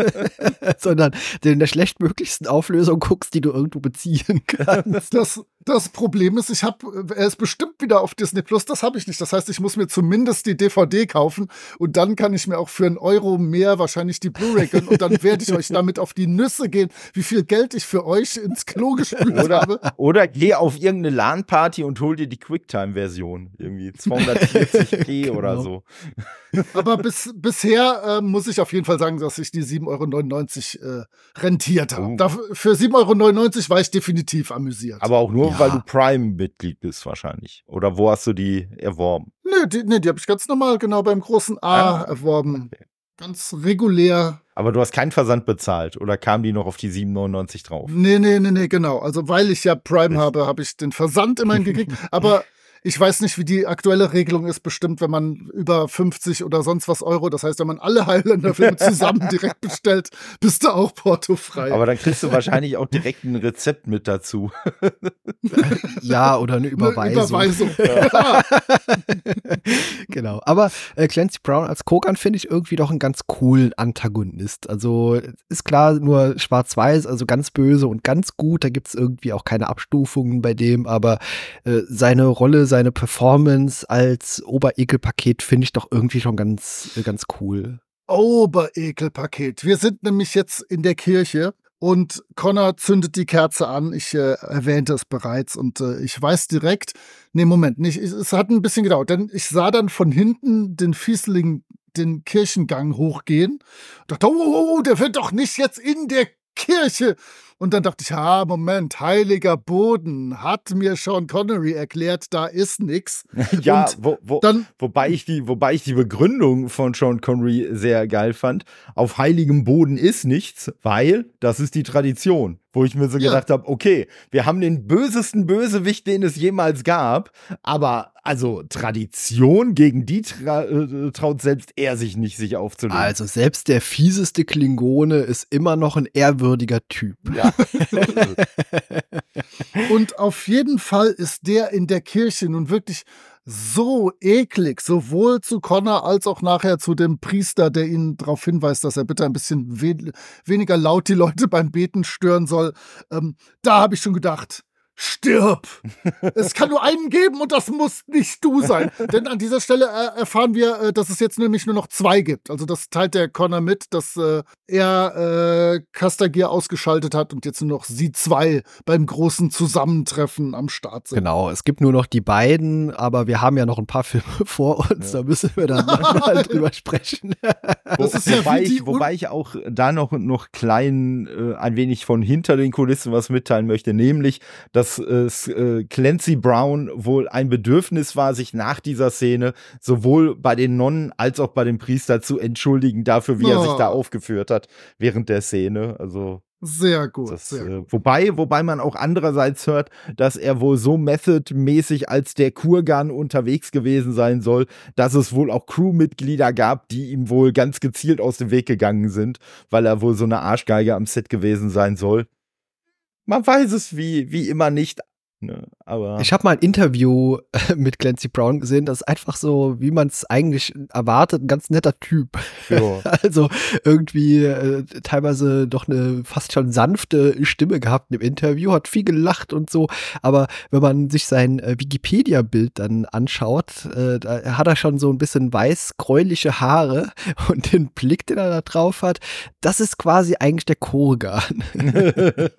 [0.78, 1.12] sondern
[1.44, 5.14] in der schlechtmöglichsten Auflösung guckst, die du irgendwo beziehen kannst.
[5.14, 8.96] Das, das Problem ist, ich habe, er ist bestimmt wieder auf Disney Plus, das habe
[8.96, 9.20] ich nicht.
[9.20, 11.48] Das heißt, ich muss mir zumindest die DVD kaufen
[11.78, 15.02] und dann kann ich mir auch für einen Euro mehr wahrscheinlich die Blu-ray gönnen und
[15.02, 18.36] dann werde ich euch damit auf die Nüsse gehen, wie viel Geld ich für euch
[18.36, 19.80] ins Klo gespült oder, habe.
[19.96, 23.50] Oder geh auf irgendeine LAN-Party und hol dir die Quicktime-Version.
[23.58, 25.38] Irgendwie 240p genau.
[25.38, 25.82] oder so.
[26.74, 31.00] Aber bis, bisher äh, muss ich auf jeden Fall sagen, dass ich die 7,99 Euro
[31.00, 31.04] äh,
[31.38, 32.16] rentiert habe.
[32.18, 32.54] Oh.
[32.54, 32.92] Für 7,99
[33.36, 35.00] Euro war ich definitiv amüsiert.
[35.02, 35.58] Aber auch nur, Ja.
[35.58, 37.62] weil du Prime-Mitglied bist wahrscheinlich.
[37.66, 39.32] Oder wo hast du die erworben?
[39.44, 42.70] nee, die, nee, die habe ich ganz normal genau beim großen A Ah, erworben.
[42.72, 42.84] okay.
[43.16, 44.40] Ganz regulär.
[44.54, 47.90] Aber du hast keinen Versand bezahlt oder kam die noch auf die 7,99 drauf?
[47.92, 48.98] Nee, nee, nee, nee, genau.
[48.98, 51.92] Also weil ich ja Prime habe, habe ich den Versand immerhin gekriegt.
[52.10, 52.44] Aber
[52.82, 56.88] ich weiß nicht, wie die aktuelle Regelung ist, bestimmt, wenn man über 50 oder sonst
[56.88, 60.10] was Euro, das heißt, wenn man alle Highlander-Filme zusammen direkt bestellt,
[60.40, 61.72] bist du auch portofrei.
[61.72, 64.50] Aber dann kriegst du wahrscheinlich auch direkt ein Rezept mit dazu.
[66.02, 67.24] Ja, oder eine Eine Überweisung.
[67.24, 67.70] Überweisung.
[70.08, 70.40] genau.
[70.44, 74.68] Aber äh, Clancy Brown als Kogan finde ich irgendwie doch einen ganz coolen Antagonist.
[74.68, 78.64] Also ist klar nur schwarz-weiß, also ganz böse und ganz gut.
[78.64, 81.18] Da gibt es irgendwie auch keine Abstufungen bei dem, aber
[81.64, 87.24] äh, seine Rolle, seine Performance als Oberekelpaket finde ich doch irgendwie schon ganz, äh, ganz
[87.40, 87.80] cool.
[88.06, 89.64] Oberekelpaket.
[89.64, 93.92] Wir sind nämlich jetzt in der Kirche und Connor zündet die Kerze an.
[93.92, 96.94] Ich äh, erwähnte es bereits und äh, ich weiß direkt,
[97.32, 100.76] nee, Moment, nicht, es, es hat ein bisschen gedauert, denn ich sah dann von hinten
[100.76, 101.64] den Fiesling
[101.96, 103.58] den Kirchengang hochgehen.
[104.06, 106.26] Dachte, oh, oh, oh, der wird doch nicht jetzt in der
[106.60, 107.16] Kirche.
[107.58, 112.80] Und dann dachte ich, ah, Moment, heiliger Boden, hat mir Sean Connery erklärt, da ist
[112.80, 113.24] nix.
[113.60, 118.06] ja, wo, wo, Dann wobei, ich die, wobei ich die Begründung von Sean Connery sehr
[118.08, 118.64] geil fand.
[118.94, 122.58] Auf heiligem Boden ist nichts, weil das ist die Tradition.
[122.72, 123.30] Wo ich mir so Ja.
[123.30, 127.30] gedacht habe, okay, wir haben den bösesten Bösewicht, den es jemals gab,
[127.62, 132.96] aber also Tradition, gegen die tra äh, traut selbst er sich nicht, sich aufzulegen.
[132.96, 137.16] Also selbst der fieseste Klingone ist immer noch ein ehrwürdiger Typ.
[137.34, 137.52] ja.
[139.90, 143.02] Und auf jeden Fall ist der in der Kirche nun wirklich
[143.44, 148.84] so eklig, sowohl zu Connor als auch nachher zu dem Priester, der ihn darauf hinweist,
[148.84, 150.12] dass er bitte ein bisschen we
[150.44, 152.74] weniger laut die Leute beim Beten stören soll.
[153.10, 154.62] Ähm, da habe ich schon gedacht,
[155.00, 155.66] stirb!
[156.34, 158.90] es kann nur einen geben und das muss nicht du sein.
[159.12, 162.20] Denn an dieser Stelle äh, erfahren wir, äh, dass es jetzt nämlich nur noch zwei
[162.20, 162.50] gibt.
[162.50, 167.62] Also das teilt der Connor mit, dass äh, er äh, Castagier ausgeschaltet hat und jetzt
[167.62, 171.18] nur noch sie zwei beim großen Zusammentreffen am Start sind.
[171.18, 174.26] Genau, es gibt nur noch die beiden, aber wir haben ja noch ein paar Filme
[174.44, 177.34] vor uns, da müssen wir dann mal drüber sprechen.
[177.96, 182.04] Das ist ja wobei, ich, wobei ich auch da noch, noch klein äh, ein wenig
[182.04, 184.40] von hinter den Kulissen was mitteilen möchte, nämlich,
[184.72, 190.34] dass äh, S- äh, Clancy Brown wohl ein Bedürfnis war, sich nach dieser Szene sowohl
[190.36, 193.78] bei den Nonnen als auch bei dem Priester zu entschuldigen dafür, wie er sich Oh.
[193.78, 194.68] da aufgeführt hat
[194.98, 195.96] während der Szene.
[195.98, 197.86] Also Sehr gut, das, sehr gut.
[197.88, 203.10] äh, wobei, wobei man auch andererseits hört, dass er wohl so methodmäßig als der Kurgan
[203.10, 204.66] unterwegs gewesen sein soll,
[204.96, 209.08] dass es wohl auch Crewmitglieder gab, die ihm wohl ganz gezielt aus dem Weg gegangen
[209.08, 209.38] sind,
[209.70, 212.26] weil er wohl so eine Arschgeige am Set gewesen sein soll.
[213.26, 215.00] Man weiß es wie, wie immer nicht.
[215.40, 215.68] Ne?
[215.90, 219.76] Aber Ich habe mal ein Interview äh, mit Clancy Brown gesehen, das ist einfach so,
[219.80, 222.38] wie man es eigentlich erwartet, ein ganz netter Typ.
[222.68, 223.00] ja.
[223.22, 223.48] Also
[223.84, 229.52] irgendwie äh, teilweise doch eine fast schon sanfte Stimme gehabt im Interview, hat viel gelacht
[229.52, 229.88] und so.
[230.22, 235.10] Aber wenn man sich sein äh, Wikipedia-Bild dann anschaut, äh, da hat er schon so
[235.10, 237.10] ein bisschen weiß-gräuliche Haare
[237.48, 239.18] und den Blick, den er da drauf hat,
[239.60, 241.64] das ist quasi eigentlich der Kurgan.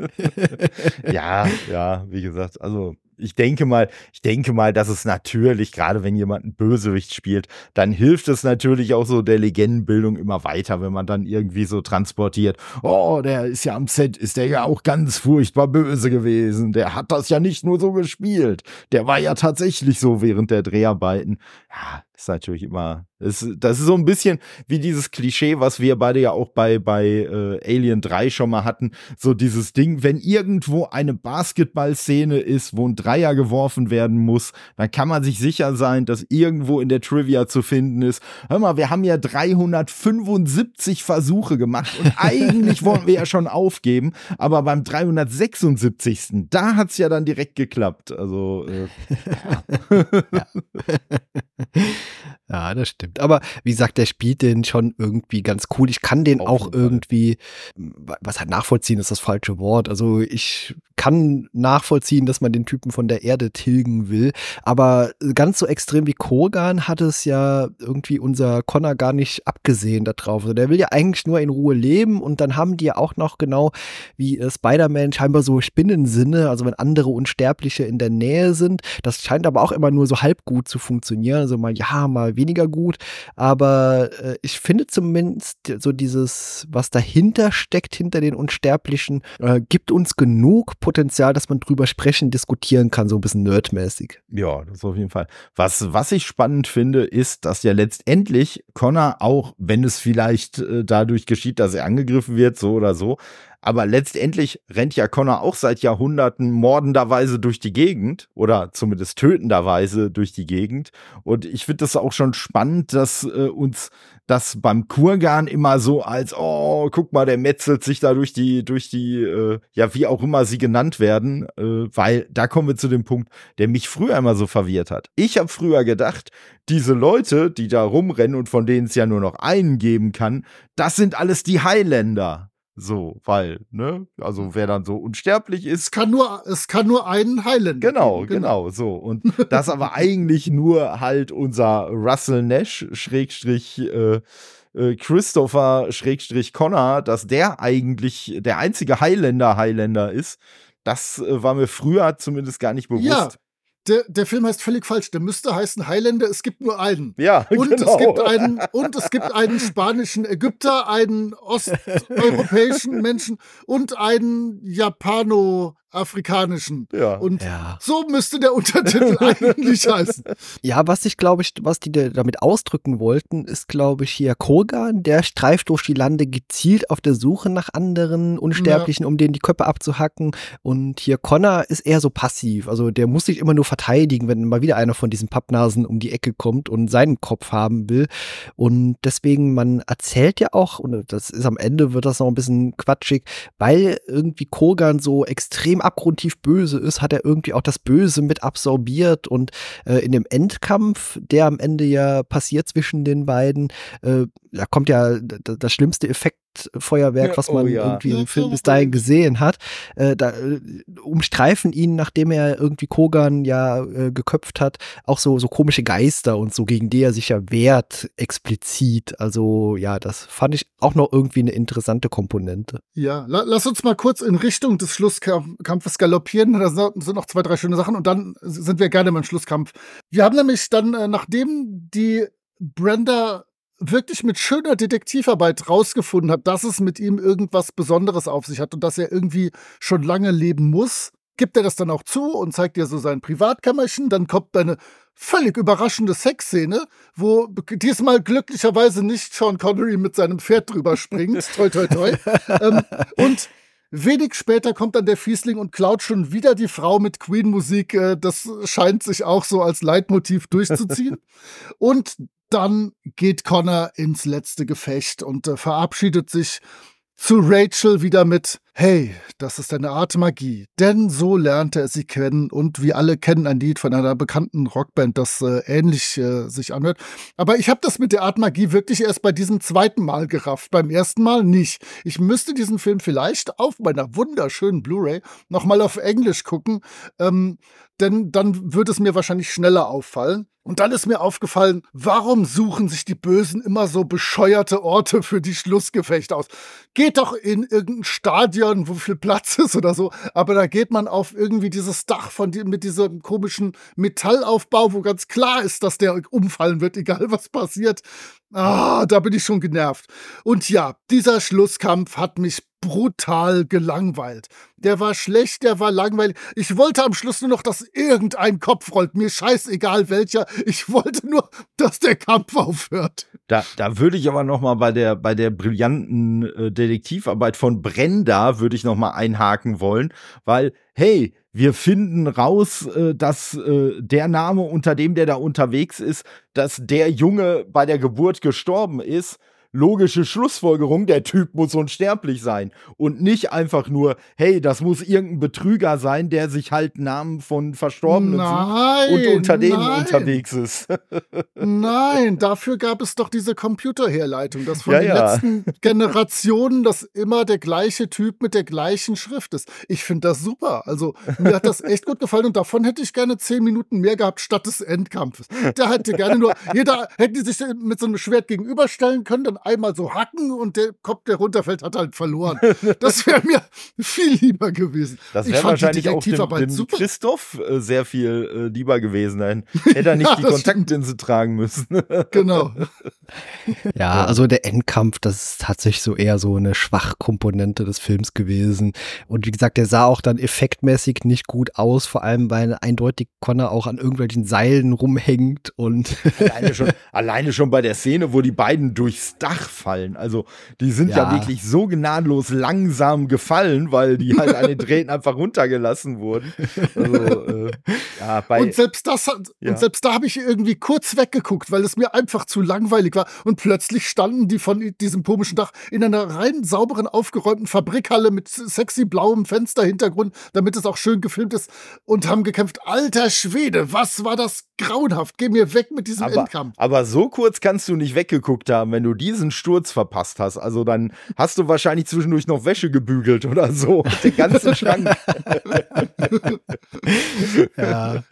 [1.11, 6.03] ja, ja, wie gesagt, also ich denke mal, ich denke mal, dass es natürlich, gerade
[6.03, 10.81] wenn jemand einen Bösewicht spielt, dann hilft es natürlich auch so der Legendenbildung immer weiter,
[10.81, 14.63] wenn man dann irgendwie so transportiert, oh, der ist ja am Set, ist der ja
[14.63, 19.19] auch ganz furchtbar böse gewesen, der hat das ja nicht nur so gespielt, der war
[19.19, 21.37] ja tatsächlich so während der Dreharbeiten.
[21.69, 25.95] Ja, ist natürlich immer, das, das ist so ein bisschen wie dieses Klischee, was wir
[25.97, 30.17] beide ja auch bei, bei äh, Alien 3 schon mal hatten, so dieses Ding, wenn
[30.17, 35.75] irgendwo eine Basketballszene ist, wo ein Dreier geworfen werden muss, dann kann man sich sicher
[35.75, 38.21] sein, dass irgendwo in der Trivia zu finden ist.
[38.49, 44.13] Hör mal, wir haben ja 375 Versuche gemacht und eigentlich wollten wir ja schon aufgeben,
[44.37, 46.47] aber beim 376.
[46.49, 48.11] da hat's ja dann direkt geklappt.
[48.11, 48.87] Also äh,
[50.31, 50.47] Ja,
[52.47, 53.19] das stimmt.
[53.19, 55.89] Aber wie gesagt, der spielt den schon irgendwie ganz cool.
[55.89, 57.37] Ich kann den Auf auch irgendwie,
[57.75, 59.89] was halt nachvollziehen ist das falsche Wort.
[59.89, 64.33] Also ich kann nachvollziehen, dass man den Typen von der Erde tilgen will.
[64.61, 70.05] Aber ganz so extrem wie Kurgan hat es ja irgendwie unser Connor gar nicht abgesehen
[70.05, 70.43] darauf.
[70.43, 73.15] Also der will ja eigentlich nur in Ruhe leben und dann haben die ja auch
[73.15, 73.71] noch genau
[74.15, 78.81] wie äh, Spider-Man scheinbar so Spinnensinne, also wenn andere Unsterbliche in der Nähe sind.
[79.01, 81.39] Das scheint aber auch immer nur so halb gut zu funktionieren.
[81.39, 82.97] Also mal ja, mal weniger gut.
[83.35, 89.91] Aber äh, ich finde zumindest so dieses, was dahinter steckt, hinter den Unsterblichen, äh, gibt
[89.91, 90.90] uns genug Potenzial,
[91.33, 94.21] dass man drüber sprechen, diskutieren kann, so ein bisschen nerdmäßig.
[94.29, 95.27] Ja, das auf jeden Fall.
[95.55, 100.83] Was, was ich spannend finde, ist, dass ja letztendlich Connor auch, wenn es vielleicht äh,
[100.83, 103.17] dadurch geschieht, dass er angegriffen wird, so oder so,
[103.61, 110.09] aber letztendlich rennt ja Connor auch seit Jahrhunderten mordenderweise durch die Gegend oder zumindest tötenderweise
[110.09, 110.91] durch die Gegend.
[111.23, 113.89] Und ich finde das auch schon spannend, dass äh, uns
[114.27, 118.63] das beim Kurgan immer so als, oh, guck mal, der metzelt sich da durch die,
[118.63, 122.77] durch die, äh, ja, wie auch immer sie genannt werden, äh, weil da kommen wir
[122.77, 125.09] zu dem Punkt, der mich früher immer so verwirrt hat.
[125.15, 126.31] Ich habe früher gedacht,
[126.69, 130.45] diese Leute, die da rumrennen und von denen es ja nur noch einen geben kann,
[130.75, 132.50] das sind alles die Highlander.
[132.83, 135.81] So, weil, ne, also wer dann so unsterblich ist.
[135.81, 137.79] Es kann nur, es kann nur einen heilen.
[137.79, 138.95] Genau, geben, genau, genau, so.
[138.95, 144.21] Und das aber eigentlich nur halt unser Russell Nash, Schrägstrich, äh,
[144.73, 150.39] äh, Christopher, Schrägstrich Connor, dass der eigentlich der einzige Highlander Highlander ist.
[150.83, 153.05] Das äh, war mir früher zumindest gar nicht bewusst.
[153.05, 153.29] Ja,
[153.87, 155.11] der, der Film heißt völlig falsch.
[155.11, 157.15] Der müsste heißen Highlander, es gibt nur einen.
[157.17, 157.91] Ja, und genau.
[157.91, 165.75] Es gibt einen, und es gibt einen spanischen Ägypter, einen osteuropäischen Menschen und einen Japano-
[165.91, 166.87] afrikanischen.
[166.93, 167.15] Ja.
[167.15, 167.77] Und ja.
[167.81, 170.23] so müsste der Untertitel eigentlich heißen.
[170.61, 175.03] Ja, was ich glaube ich, was die damit ausdrücken wollten, ist glaube ich hier Kogan,
[175.03, 179.07] der streift durch die Lande gezielt auf der Suche nach anderen Unsterblichen, ja.
[179.07, 180.31] um denen die Köpfe abzuhacken.
[180.61, 182.67] Und hier Connor ist eher so passiv.
[182.67, 185.99] Also der muss sich immer nur verteidigen, wenn mal wieder einer von diesen Pappnasen um
[185.99, 188.07] die Ecke kommt und seinen Kopf haben will.
[188.55, 192.35] Und deswegen, man erzählt ja auch, und das ist am Ende wird das noch ein
[192.35, 193.23] bisschen quatschig,
[193.57, 198.43] weil irgendwie Kogan so extrem abgrundtief böse ist, hat er irgendwie auch das Böse mit
[198.43, 199.51] absorbiert und
[199.85, 203.69] äh, in dem Endkampf, der am Ende ja passiert zwischen den beiden,
[204.01, 206.41] äh, da kommt ja das schlimmste Effektfeuerwerk,
[206.73, 207.85] ja, was man oh ja.
[207.85, 209.57] irgendwie im Film bis dahin gesehen hat.
[209.95, 210.59] Äh, da äh,
[211.03, 216.37] umstreifen ihn, nachdem er irgendwie Kogan ja äh, geköpft hat, auch so, so komische Geister
[216.37, 219.19] und so, gegen die er sich ja wehrt, explizit.
[219.19, 222.79] Also ja, das fand ich auch noch irgendwie eine interessante Komponente.
[222.93, 226.53] Ja, la lass uns mal kurz in Richtung des Schlusskampfes galoppieren.
[226.53, 229.71] Da sind noch zwei, drei schöne Sachen und dann sind wir gerne beim Schlusskampf.
[230.09, 232.27] Wir haben nämlich dann, äh, nachdem die
[232.59, 233.45] Brenda
[233.81, 238.73] wirklich mit schöner Detektivarbeit rausgefunden hat, dass es mit ihm irgendwas Besonderes auf sich hat
[238.73, 242.53] und dass er irgendwie schon lange leben muss, gibt er das dann auch zu und
[242.53, 244.09] zeigt dir so sein Privatkämmerchen.
[244.09, 244.77] Dann kommt eine
[245.15, 251.43] völlig überraschende Sexszene, wo diesmal glücklicherweise nicht Sean Connery mit seinem Pferd drüber springt.
[251.55, 252.13] toi, toi, toi.
[252.47, 252.81] ähm,
[253.17, 253.49] und
[253.93, 257.93] Wenig später kommt dann der Fiesling und klaut schon wieder die Frau mit Queen-Musik.
[257.93, 261.17] Äh, das scheint sich auch so als Leitmotiv durchzuziehen.
[261.77, 262.15] und
[262.53, 266.59] dann geht Connor ins letzte Gefecht und äh, verabschiedet sich
[267.15, 270.65] zu Rachel wieder mit Hey, das ist eine Art Magie.
[270.79, 274.65] Denn so lernte er sie kennen und wir alle kennen ein Lied von einer bekannten
[274.65, 276.97] Rockband, das äh, ähnlich äh, sich anhört.
[277.35, 280.71] Aber ich habe das mit der Art Magie wirklich erst bei diesem zweiten Mal gerafft.
[280.71, 281.85] Beim ersten Mal nicht.
[282.05, 286.79] Ich müsste diesen Film vielleicht auf meiner wunderschönen Blu-ray nochmal auf Englisch gucken.
[287.19, 287.57] Ähm,
[287.99, 290.47] denn dann würde es mir wahrscheinlich schneller auffallen.
[290.63, 295.41] Und dann ist mir aufgefallen, warum suchen sich die Bösen immer so bescheuerte Orte für
[295.41, 296.45] die Schlussgefechte aus?
[296.93, 301.07] Geht doch in irgendein Stadion, wo viel Platz ist oder so, aber da geht man
[301.07, 305.97] auf irgendwie dieses Dach von die, mit diesem komischen Metallaufbau, wo ganz klar ist, dass
[305.97, 308.01] der umfallen wird, egal was passiert.
[308.53, 310.07] Ah, da bin ich schon genervt.
[310.43, 314.47] Und ja, dieser Schlusskampf hat mich brutal gelangweilt.
[314.75, 316.35] Der war schlecht, der war langweilig.
[316.55, 319.15] Ich wollte am Schluss nur noch, dass irgendein Kopf rollt.
[319.15, 320.47] Mir scheißegal welcher.
[320.65, 323.27] Ich wollte nur, dass der Kampf aufhört.
[323.47, 327.81] Da, da würde ich aber noch mal bei der, bei der brillanten äh, Detektivarbeit von
[327.81, 330.13] Brenda würde ich noch mal einhaken wollen,
[330.43, 335.99] weil, hey, wir finden raus, äh, dass äh, der Name, unter dem der da unterwegs
[335.99, 336.23] ist,
[336.53, 339.37] dass der Junge bei der Geburt gestorben ist
[339.71, 342.71] logische Schlussfolgerung, der Typ muss unsterblich sein.
[342.97, 347.73] Und nicht einfach nur, hey, das muss irgendein Betrüger sein, der sich halt Namen von
[347.73, 349.99] Verstorbenen nein, und unter denen nein.
[350.01, 350.87] unterwegs ist.
[351.55, 355.33] Nein, dafür gab es doch diese Computerherleitung, dass von Ja, den ja.
[355.33, 359.69] letzten Generationen das immer der gleiche Typ mit der gleichen Schrift ist.
[359.87, 360.87] Ich finde das super.
[360.87, 364.15] Also mir hat das echt gut gefallen und davon hätte ich gerne zehn Minuten mehr
[364.15, 365.47] gehabt statt des Endkampfes.
[365.77, 369.95] Der hätte gerne nur, jeder hätte sich mit so einem Schwert gegenüberstellen können, dann einmal
[369.95, 372.59] so hacken und der Kopf, der runterfällt, hat halt verloren.
[372.99, 373.61] Das wäre mir
[373.99, 375.17] viel lieber gewesen.
[375.33, 376.97] Das Ich wäre fand die wahrscheinlich auch dem, dem super.
[376.97, 379.39] Christoph äh, sehr viel äh, lieber gewesen.
[379.39, 381.87] Dann hätte er nicht Ja, die Kontaktlinse tragen müssen.
[382.31, 382.71] Genau.
[383.95, 388.93] Ja, also der Endkampf, das ist tatsächlich so eher so eine Schwachkomponente des Films gewesen.
[389.27, 393.27] Und wie gesagt, der sah auch dann effektmäßig nicht gut aus, vor allem weil eindeutig
[393.39, 398.41] Connor auch an irgendwelchen Seilen rumhängt und alleine, schon, alleine schon bei der Szene, wo
[398.41, 400.15] die beiden durchs Dach fallen.
[400.17, 400.45] Also
[400.79, 401.31] die sind ja, Ja.
[401.33, 406.53] wirklich so gnadenlos langsam gefallen, weil die halt an den Drähten einfach runtergelassen wurden.
[406.95, 407.15] Also,
[407.67, 407.71] äh,
[408.19, 409.25] ja, und selbst das
[409.59, 409.69] Ja.
[409.71, 413.27] und selbst da habe ich irgendwie kurz weggeguckt, weil es mir einfach zu langweilig war.
[413.45, 418.47] Und plötzlich standen die von diesem komischen Dach in einer rein sauberen, aufgeräumten Fabrikhalle mit
[418.47, 421.69] sexy blauem Fensterhintergrund, damit es auch schön gefilmt ist,
[422.05, 422.79] und haben gekämpft.
[422.85, 425.37] Alter Schwede, was war das grauenhaft?
[425.37, 426.73] Geh mir weg mit diesem aber, Endkampf.
[426.77, 430.57] aber so kurz kannst du nicht weggeguckt haben, wenn du diesen Sturz verpasst hast.
[430.57, 434.03] Also dann hast du wahrscheinlich zwischendurch noch Wäsche gebügelt oder so.
[434.23, 435.09] Den ganzen Schrank.
[437.77, 438.23] ja.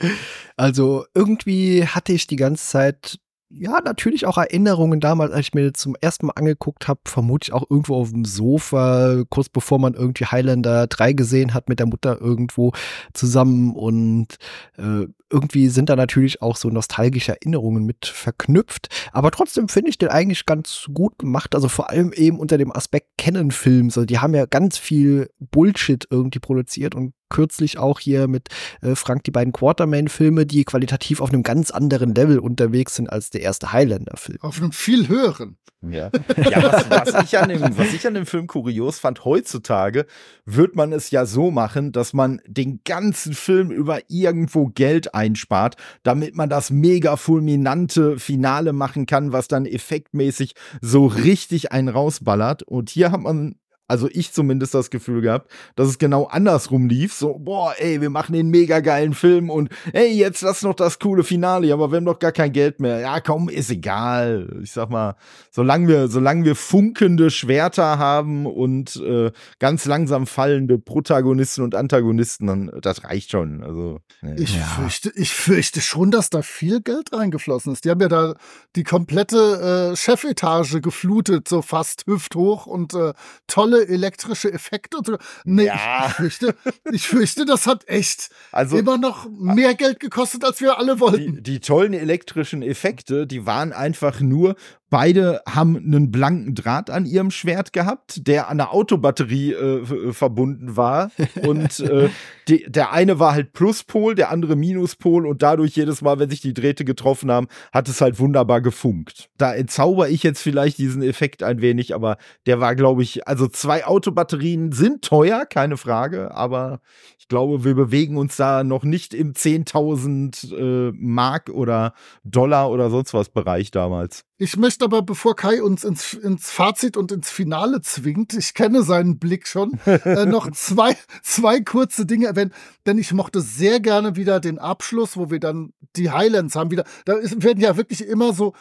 [0.55, 3.19] Also irgendwie hatte ich die ganze Zeit
[3.51, 7.69] ja, natürlich auch Erinnerungen damals, als ich mir zum ersten Mal angeguckt habe, vermutlich auch
[7.69, 12.21] irgendwo auf dem Sofa, kurz bevor man irgendwie Highlander 3 gesehen hat mit der Mutter
[12.21, 12.73] irgendwo
[13.13, 13.75] zusammen.
[13.75, 14.37] Und
[14.77, 19.97] äh, irgendwie sind da natürlich auch so nostalgische Erinnerungen mit verknüpft, aber trotzdem finde ich
[19.97, 24.19] den eigentlich ganz gut gemacht, also vor allem eben unter dem Aspekt Canon-Films, also die
[24.19, 28.49] haben ja ganz viel Bullshit irgendwie produziert und kürzlich auch hier mit
[28.81, 33.29] äh, Frank die beiden Quartermain-Filme, die qualitativ auf einem ganz anderen Level unterwegs sind als
[33.29, 34.39] der erste Highlander-Film.
[34.41, 35.57] Auf einem viel höheren.
[35.81, 40.05] Ja, ja was, was, ich an dem, was ich an dem Film kurios fand, heutzutage
[40.45, 45.77] wird man es ja so machen, dass man den ganzen Film über irgendwo Geld einspart,
[46.03, 52.63] damit man das mega fulminante Finale machen kann, was dann effektmäßig so richtig einen rausballert.
[52.63, 53.55] Und hier hat man
[53.89, 57.13] also ich zumindest das Gefühl gehabt, dass es genau andersrum lief.
[57.13, 60.99] So, boah, ey, wir machen den mega geilen Film und ey, jetzt lass noch das
[60.99, 62.99] coole Finale, aber wir haben doch gar kein Geld mehr.
[62.99, 64.59] Ja, komm, ist egal.
[64.61, 65.15] Ich sag mal,
[65.51, 72.47] solange wir, solange wir funkende Schwerter haben und äh, ganz langsam fallende Protagonisten und Antagonisten,
[72.47, 73.63] dann das reicht schon.
[73.63, 73.99] Also.
[74.37, 74.63] Ich, Ja.
[74.65, 77.85] fürchte, ich fürchte schon, dass da viel Geld reingeflossen ist.
[77.85, 78.35] Die haben ja da
[78.75, 83.13] die komplette äh, Chefetage geflutet, so fast hüfthoch und äh,
[83.47, 85.17] tolle elektrische Effekte und so.
[85.45, 86.07] Nee, Ja.
[86.07, 86.55] ich, fürchte,
[86.91, 90.99] ich fürchte, das hat echt also immer noch mehr Geld gekostet, als wir alle die,
[90.99, 91.43] wollten.
[91.43, 94.55] die tollen elektrischen Effekte, die waren einfach nur,
[94.89, 100.17] beide haben einen blanken Draht an ihrem Schwert gehabt, der an einer Autobatterie äh, f-
[100.17, 101.11] verbunden war.
[101.43, 102.09] Und äh,
[102.47, 106.41] die, der eine war halt Pluspol, der andere Minuspol und dadurch jedes Mal, wenn sich
[106.41, 109.29] die Drähte getroffen haben, hat es halt wunderbar gefunkt.
[109.37, 112.17] Da entzauber ich jetzt vielleicht diesen Effekt ein wenig, aber
[112.47, 116.81] der war, glaube ich, also zwei Autobatterien sind teuer, keine Frage, aber
[117.17, 120.55] ich glaube, wir bewegen uns da noch nicht im 10.000
[120.89, 124.25] äh, Mark oder Dollar oder sonst was Bereich damals.
[124.41, 128.83] Ich möchte aber, bevor Kai uns ins, ins Fazit und ins Finale zwingt, ich kenne
[128.83, 132.53] seinen Blick schon, äh, noch zwei, zwei kurze Dinge erwähnen.
[132.85, 136.71] Denn ich mochte sehr gerne wieder den Abschluss, wo wir dann die Highlands haben.
[136.71, 138.53] Wieder, da ist, werden ja wirklich immer so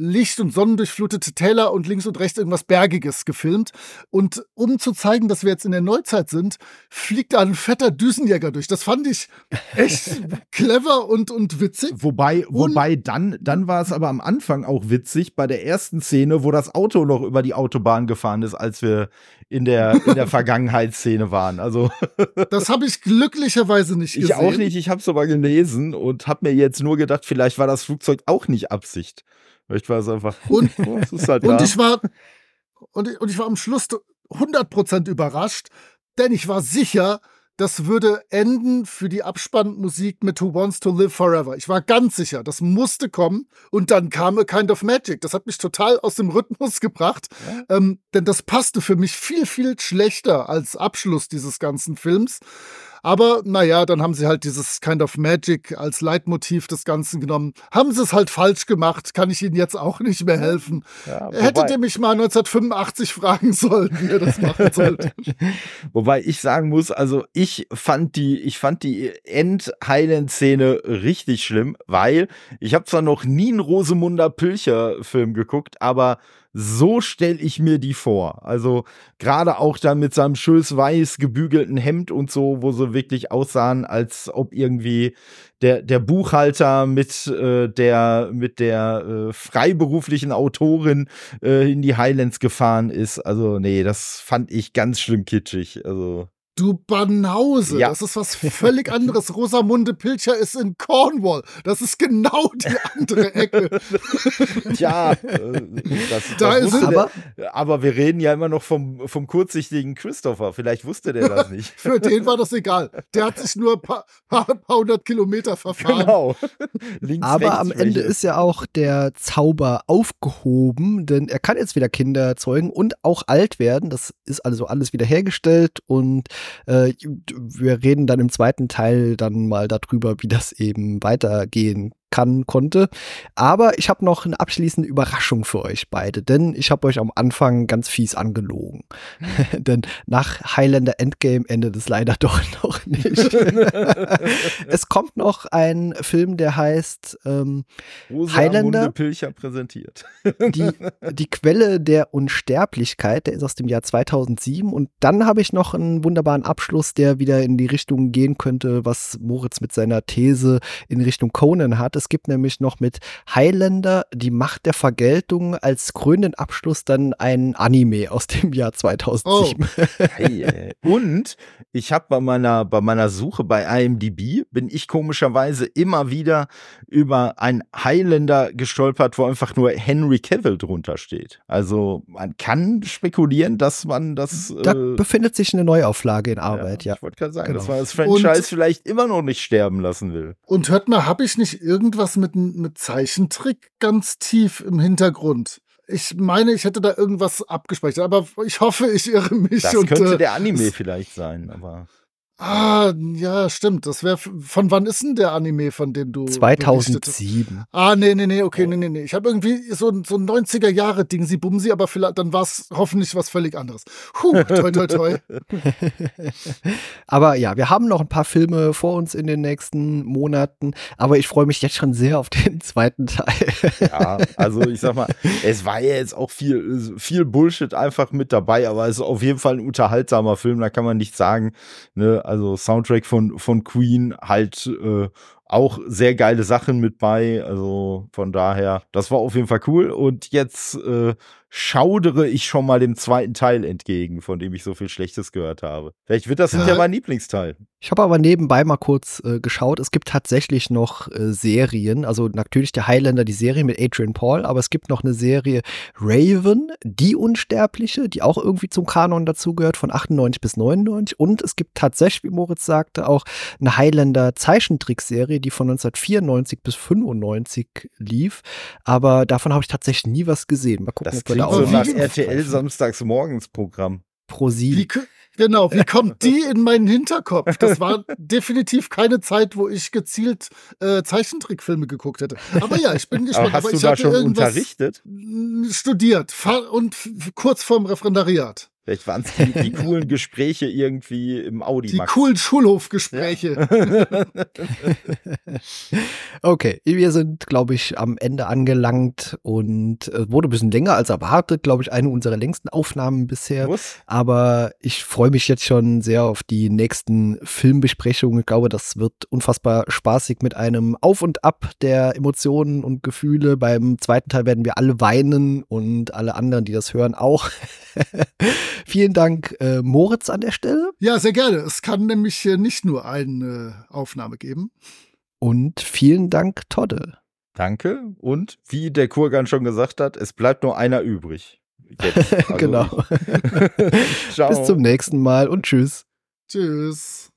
[0.00, 3.72] Licht- und sonnendurchflutete Täler und links und rechts irgendwas Bergiges gefilmt.
[4.10, 6.56] Und um zu zeigen, dass wir jetzt in der Neuzeit sind,
[6.88, 8.68] fliegt da ein fetter Düsenjäger durch.
[8.68, 9.28] Das fand ich
[9.74, 10.22] echt
[10.52, 11.90] clever und, und witzig.
[11.96, 16.00] Wobei, Und- wobei dann, dann war es aber am Anfang auch witzig bei der ersten
[16.00, 19.10] Szene, wo das Auto noch über die Autobahn gefahren ist, als wir
[19.48, 21.58] in der, in der Vergangenheitsszene waren.
[21.58, 21.90] Also
[22.50, 24.36] Das habe ich glücklicherweise nicht ich gesehen.
[24.36, 27.66] auch nicht, ich habe es aber gelesen und habe mir jetzt nur gedacht, vielleicht war
[27.66, 29.24] das Flugzeug auch nicht Absicht.
[29.68, 30.34] Vielleicht war es einfach.
[30.48, 32.00] Und- oh, es ist halt Und ich war
[32.92, 33.86] und, ich- und ich war am Schluss
[34.30, 35.68] 100% überrascht,
[36.18, 37.20] denn ich war sicher,
[37.56, 41.56] das würde enden für die Abspannmusik mit Who Wants to Live Forever.
[41.56, 45.20] Ich war ganz sicher, das musste kommen und dann kam A Kind of Magic.
[45.22, 47.26] Das hat mich total aus dem Rhythmus gebracht,
[47.68, 52.38] ähm, denn das passte für mich viel, viel schlechter als Abschluss dieses ganzen Films.
[53.02, 57.52] Aber naja, dann haben sie halt dieses Kind of Magic als Leitmotiv des Ganzen genommen.
[57.72, 60.84] Haben sie es halt falsch gemacht, kann ich Ihnen jetzt auch nicht mehr helfen.
[61.06, 65.12] Ja, Hättet ihr mich mal 1985 fragen sollen, wie ihr das machen sollt.
[65.92, 72.28] wobei ich sagen muss, also ich fand die, ich fand die End-Highland-Szene richtig schlimm, weil
[72.60, 76.18] ich habe zwar noch nie einen Rosemunder Pilcher-Film geguckt, aber
[76.52, 78.46] so stelle ich mir die vor.
[78.46, 78.84] Also
[79.18, 83.84] gerade auch dann mit seinem schönes weiß gebügelten Hemd und so, wo sie wirklich aussahen,
[83.84, 85.14] als ob irgendwie
[85.62, 91.08] der, der Buchhalter mit äh, der, mit der äh, freiberuflichen Autorin
[91.42, 93.18] äh, in die Highlands gefahren ist.
[93.18, 95.84] Also nee, das fand ich ganz schlimm kitschig.
[95.84, 96.28] Also
[96.58, 97.90] Du Banause, ja.
[97.90, 99.36] das ist was völlig anderes.
[99.36, 101.44] Rosamunde Pilcher ist in Cornwall.
[101.62, 103.78] Das ist genau die andere Ecke.
[104.74, 105.16] Tja, äh,
[106.10, 109.94] das, da das ist aber, der, aber wir reden ja immer noch vom, vom kurzsichtigen
[109.94, 110.52] Christopher.
[110.52, 111.72] Vielleicht wusste der das nicht.
[111.76, 112.90] Für den war das egal.
[113.14, 116.00] Der hat sich nur ein paar, paar, paar hundert Kilometer verfahren.
[116.00, 116.34] Genau.
[117.00, 121.88] Links, aber am Ende ist ja auch der Zauber aufgehoben, denn er kann jetzt wieder
[121.88, 123.90] Kinder erzeugen und auch alt werden.
[123.90, 126.26] Das ist also alles wiederhergestellt und
[126.66, 126.92] äh,
[127.30, 132.88] wir reden dann im zweiten Teil dann mal darüber, wie das eben weitergehen kann, konnte.
[133.34, 137.12] Aber ich habe noch eine abschließende Überraschung für euch beide, denn ich habe euch am
[137.14, 138.84] Anfang ganz fies angelogen.
[139.58, 143.34] denn nach Highlander Endgame endet es leider doch noch nicht.
[144.66, 147.64] es kommt noch ein Film, der heißt ähm,
[148.10, 148.90] Highlander.
[148.90, 150.04] Pilcher präsentiert.
[150.24, 150.70] die,
[151.10, 154.72] die Quelle der Unsterblichkeit, der ist aus dem Jahr 2007.
[154.72, 158.84] Und dann habe ich noch einen wunderbaren Abschluss, der wieder in die Richtung gehen könnte,
[158.84, 161.96] was Moritz mit seiner These in Richtung Conan hat.
[161.98, 162.98] Es gibt nämlich noch mit
[163.34, 169.68] Highlander die Macht der Vergeltung als krönenden Abschluss dann ein Anime aus dem Jahr 2007.
[169.76, 170.04] Oh.
[170.14, 171.36] Hey, und
[171.72, 176.46] ich habe bei meiner, bei meiner Suche bei IMDb, bin ich komischerweise immer wieder
[176.86, 181.40] über ein Highlander gestolpert, wo einfach nur Henry Cavill drunter steht.
[181.46, 184.54] Also man kann spekulieren, dass man das.
[184.62, 186.92] Da äh, befindet sich eine Neuauflage in Arbeit, ja.
[186.92, 186.96] ja.
[186.96, 187.58] Ich wollte gerade sagen, genau.
[187.58, 190.36] dass man das Franchise und, vielleicht immer noch nicht sterben lassen will.
[190.46, 195.62] Und hört mal, habe ich nicht irgendwie irgendwas mit, mit Zeichentrick ganz tief im Hintergrund.
[195.86, 199.62] Ich meine, ich hätte da irgendwas abgespeichert, aber ich hoffe, ich irre mich.
[199.62, 201.86] Das und, könnte äh, der Anime vielleicht sein, aber.
[202.40, 203.84] Ah, ja, stimmt.
[203.86, 207.64] Das wäre von wann ist denn der Anime, von dem du 2007.
[207.72, 208.68] Ah, nee, nee, nee, okay, oh.
[208.68, 209.02] nee, nee, nee.
[209.02, 212.42] Ich habe irgendwie so, so ein 90er Jahre Ding, sie bumsi, aber vielleicht dann war
[212.42, 213.82] es hoffentlich was völlig anderes.
[214.12, 215.16] Puh, toi toi toi.
[217.08, 221.18] aber ja, wir haben noch ein paar Filme vor uns in den nächsten Monaten, aber
[221.18, 223.48] ich freue mich jetzt schon sehr auf den zweiten Teil.
[223.80, 225.08] ja, also ich sag mal,
[225.42, 229.24] es war ja jetzt auch viel viel Bullshit einfach mit dabei, aber es ist auf
[229.24, 231.52] jeden Fall ein unterhaltsamer Film, da kann man nicht sagen,
[231.96, 232.22] ne?
[232.28, 235.08] Also Soundtrack von, von Queen halt äh,
[235.46, 237.42] auch sehr geile Sachen mit bei.
[237.42, 239.90] Also von daher, das war auf jeden Fall cool.
[239.90, 241.14] Und jetzt äh,
[241.48, 245.62] schaudere ich schon mal dem zweiten Teil entgegen, von dem ich so viel Schlechtes gehört
[245.62, 245.92] habe.
[246.04, 247.56] Vielleicht wird das ja, mein Lieblingsteil.
[247.80, 249.78] Ich habe aber nebenbei mal kurz äh, geschaut.
[249.78, 252.04] Es gibt tatsächlich noch äh, Serien.
[252.04, 255.62] Also natürlich der Highlander, die Serie mit Adrian Paul, aber es gibt noch eine Serie
[255.96, 261.20] Raven, die Unsterbliche, die auch irgendwie zum Kanon dazugehört, von 98 bis 99.
[261.20, 263.24] Und es gibt tatsächlich, wie Moritz sagte, auch
[263.60, 268.42] eine Highlander Zeichentrickserie, die von 1994 bis 95 lief.
[268.82, 270.82] Aber davon habe ich tatsächlich nie was gesehen.
[270.82, 274.02] Mal gucken, das ob klingt so nach RTL Samstags morgens Programm.
[274.26, 274.80] Pro sieben.
[275.38, 277.56] Genau, wie kommt die in meinen Hinterkopf?
[277.58, 280.48] Das war definitiv keine Zeit, wo ich gezielt
[280.80, 282.36] äh, Zeichentrickfilme geguckt hätte.
[282.60, 283.54] Aber ja, ich bin gespannt.
[283.54, 285.02] Aber hast aber du da schon unterrichtet?
[285.70, 286.34] Studiert
[286.72, 286.96] und
[287.34, 288.68] kurz vorm Referendariat.
[288.88, 291.88] Vielleicht waren es die, die, coolen Gespräche irgendwie im Audi.
[291.88, 293.68] Die coolen Schulhofgespräche.
[293.68, 294.26] Ja.
[296.42, 301.10] okay, wir sind, glaube ich, am Ende angelangt und äh, wurde ein bisschen länger als
[301.10, 303.68] erwartet, glaube ich, eine unserer längsten Aufnahmen bisher.
[303.68, 303.96] Was?
[304.06, 308.40] Aber ich freue mich jetzt schon sehr auf die nächsten Filmbesprechungen.
[308.40, 313.58] Ich glaube, das wird unfassbar spaßig mit einem Auf und Ab der Emotionen und Gefühle.
[313.58, 317.50] Beim zweiten Teil werden wir alle weinen und alle anderen, die das hören, auch.
[318.86, 320.90] Vielen Dank, äh, Moritz, an der Stelle.
[321.00, 321.58] Ja, sehr gerne.
[321.58, 324.70] Es kann nämlich nicht nur eine Aufnahme geben.
[325.38, 327.18] Und vielen Dank, Todde.
[327.54, 328.02] Danke.
[328.18, 331.60] Und wie der Kurgan schon gesagt hat, es bleibt nur einer übrig.
[331.98, 332.84] Also genau.
[334.30, 334.50] Ciao.
[334.50, 336.04] Bis zum nächsten Mal und tschüss.
[336.48, 337.30] Tschüss.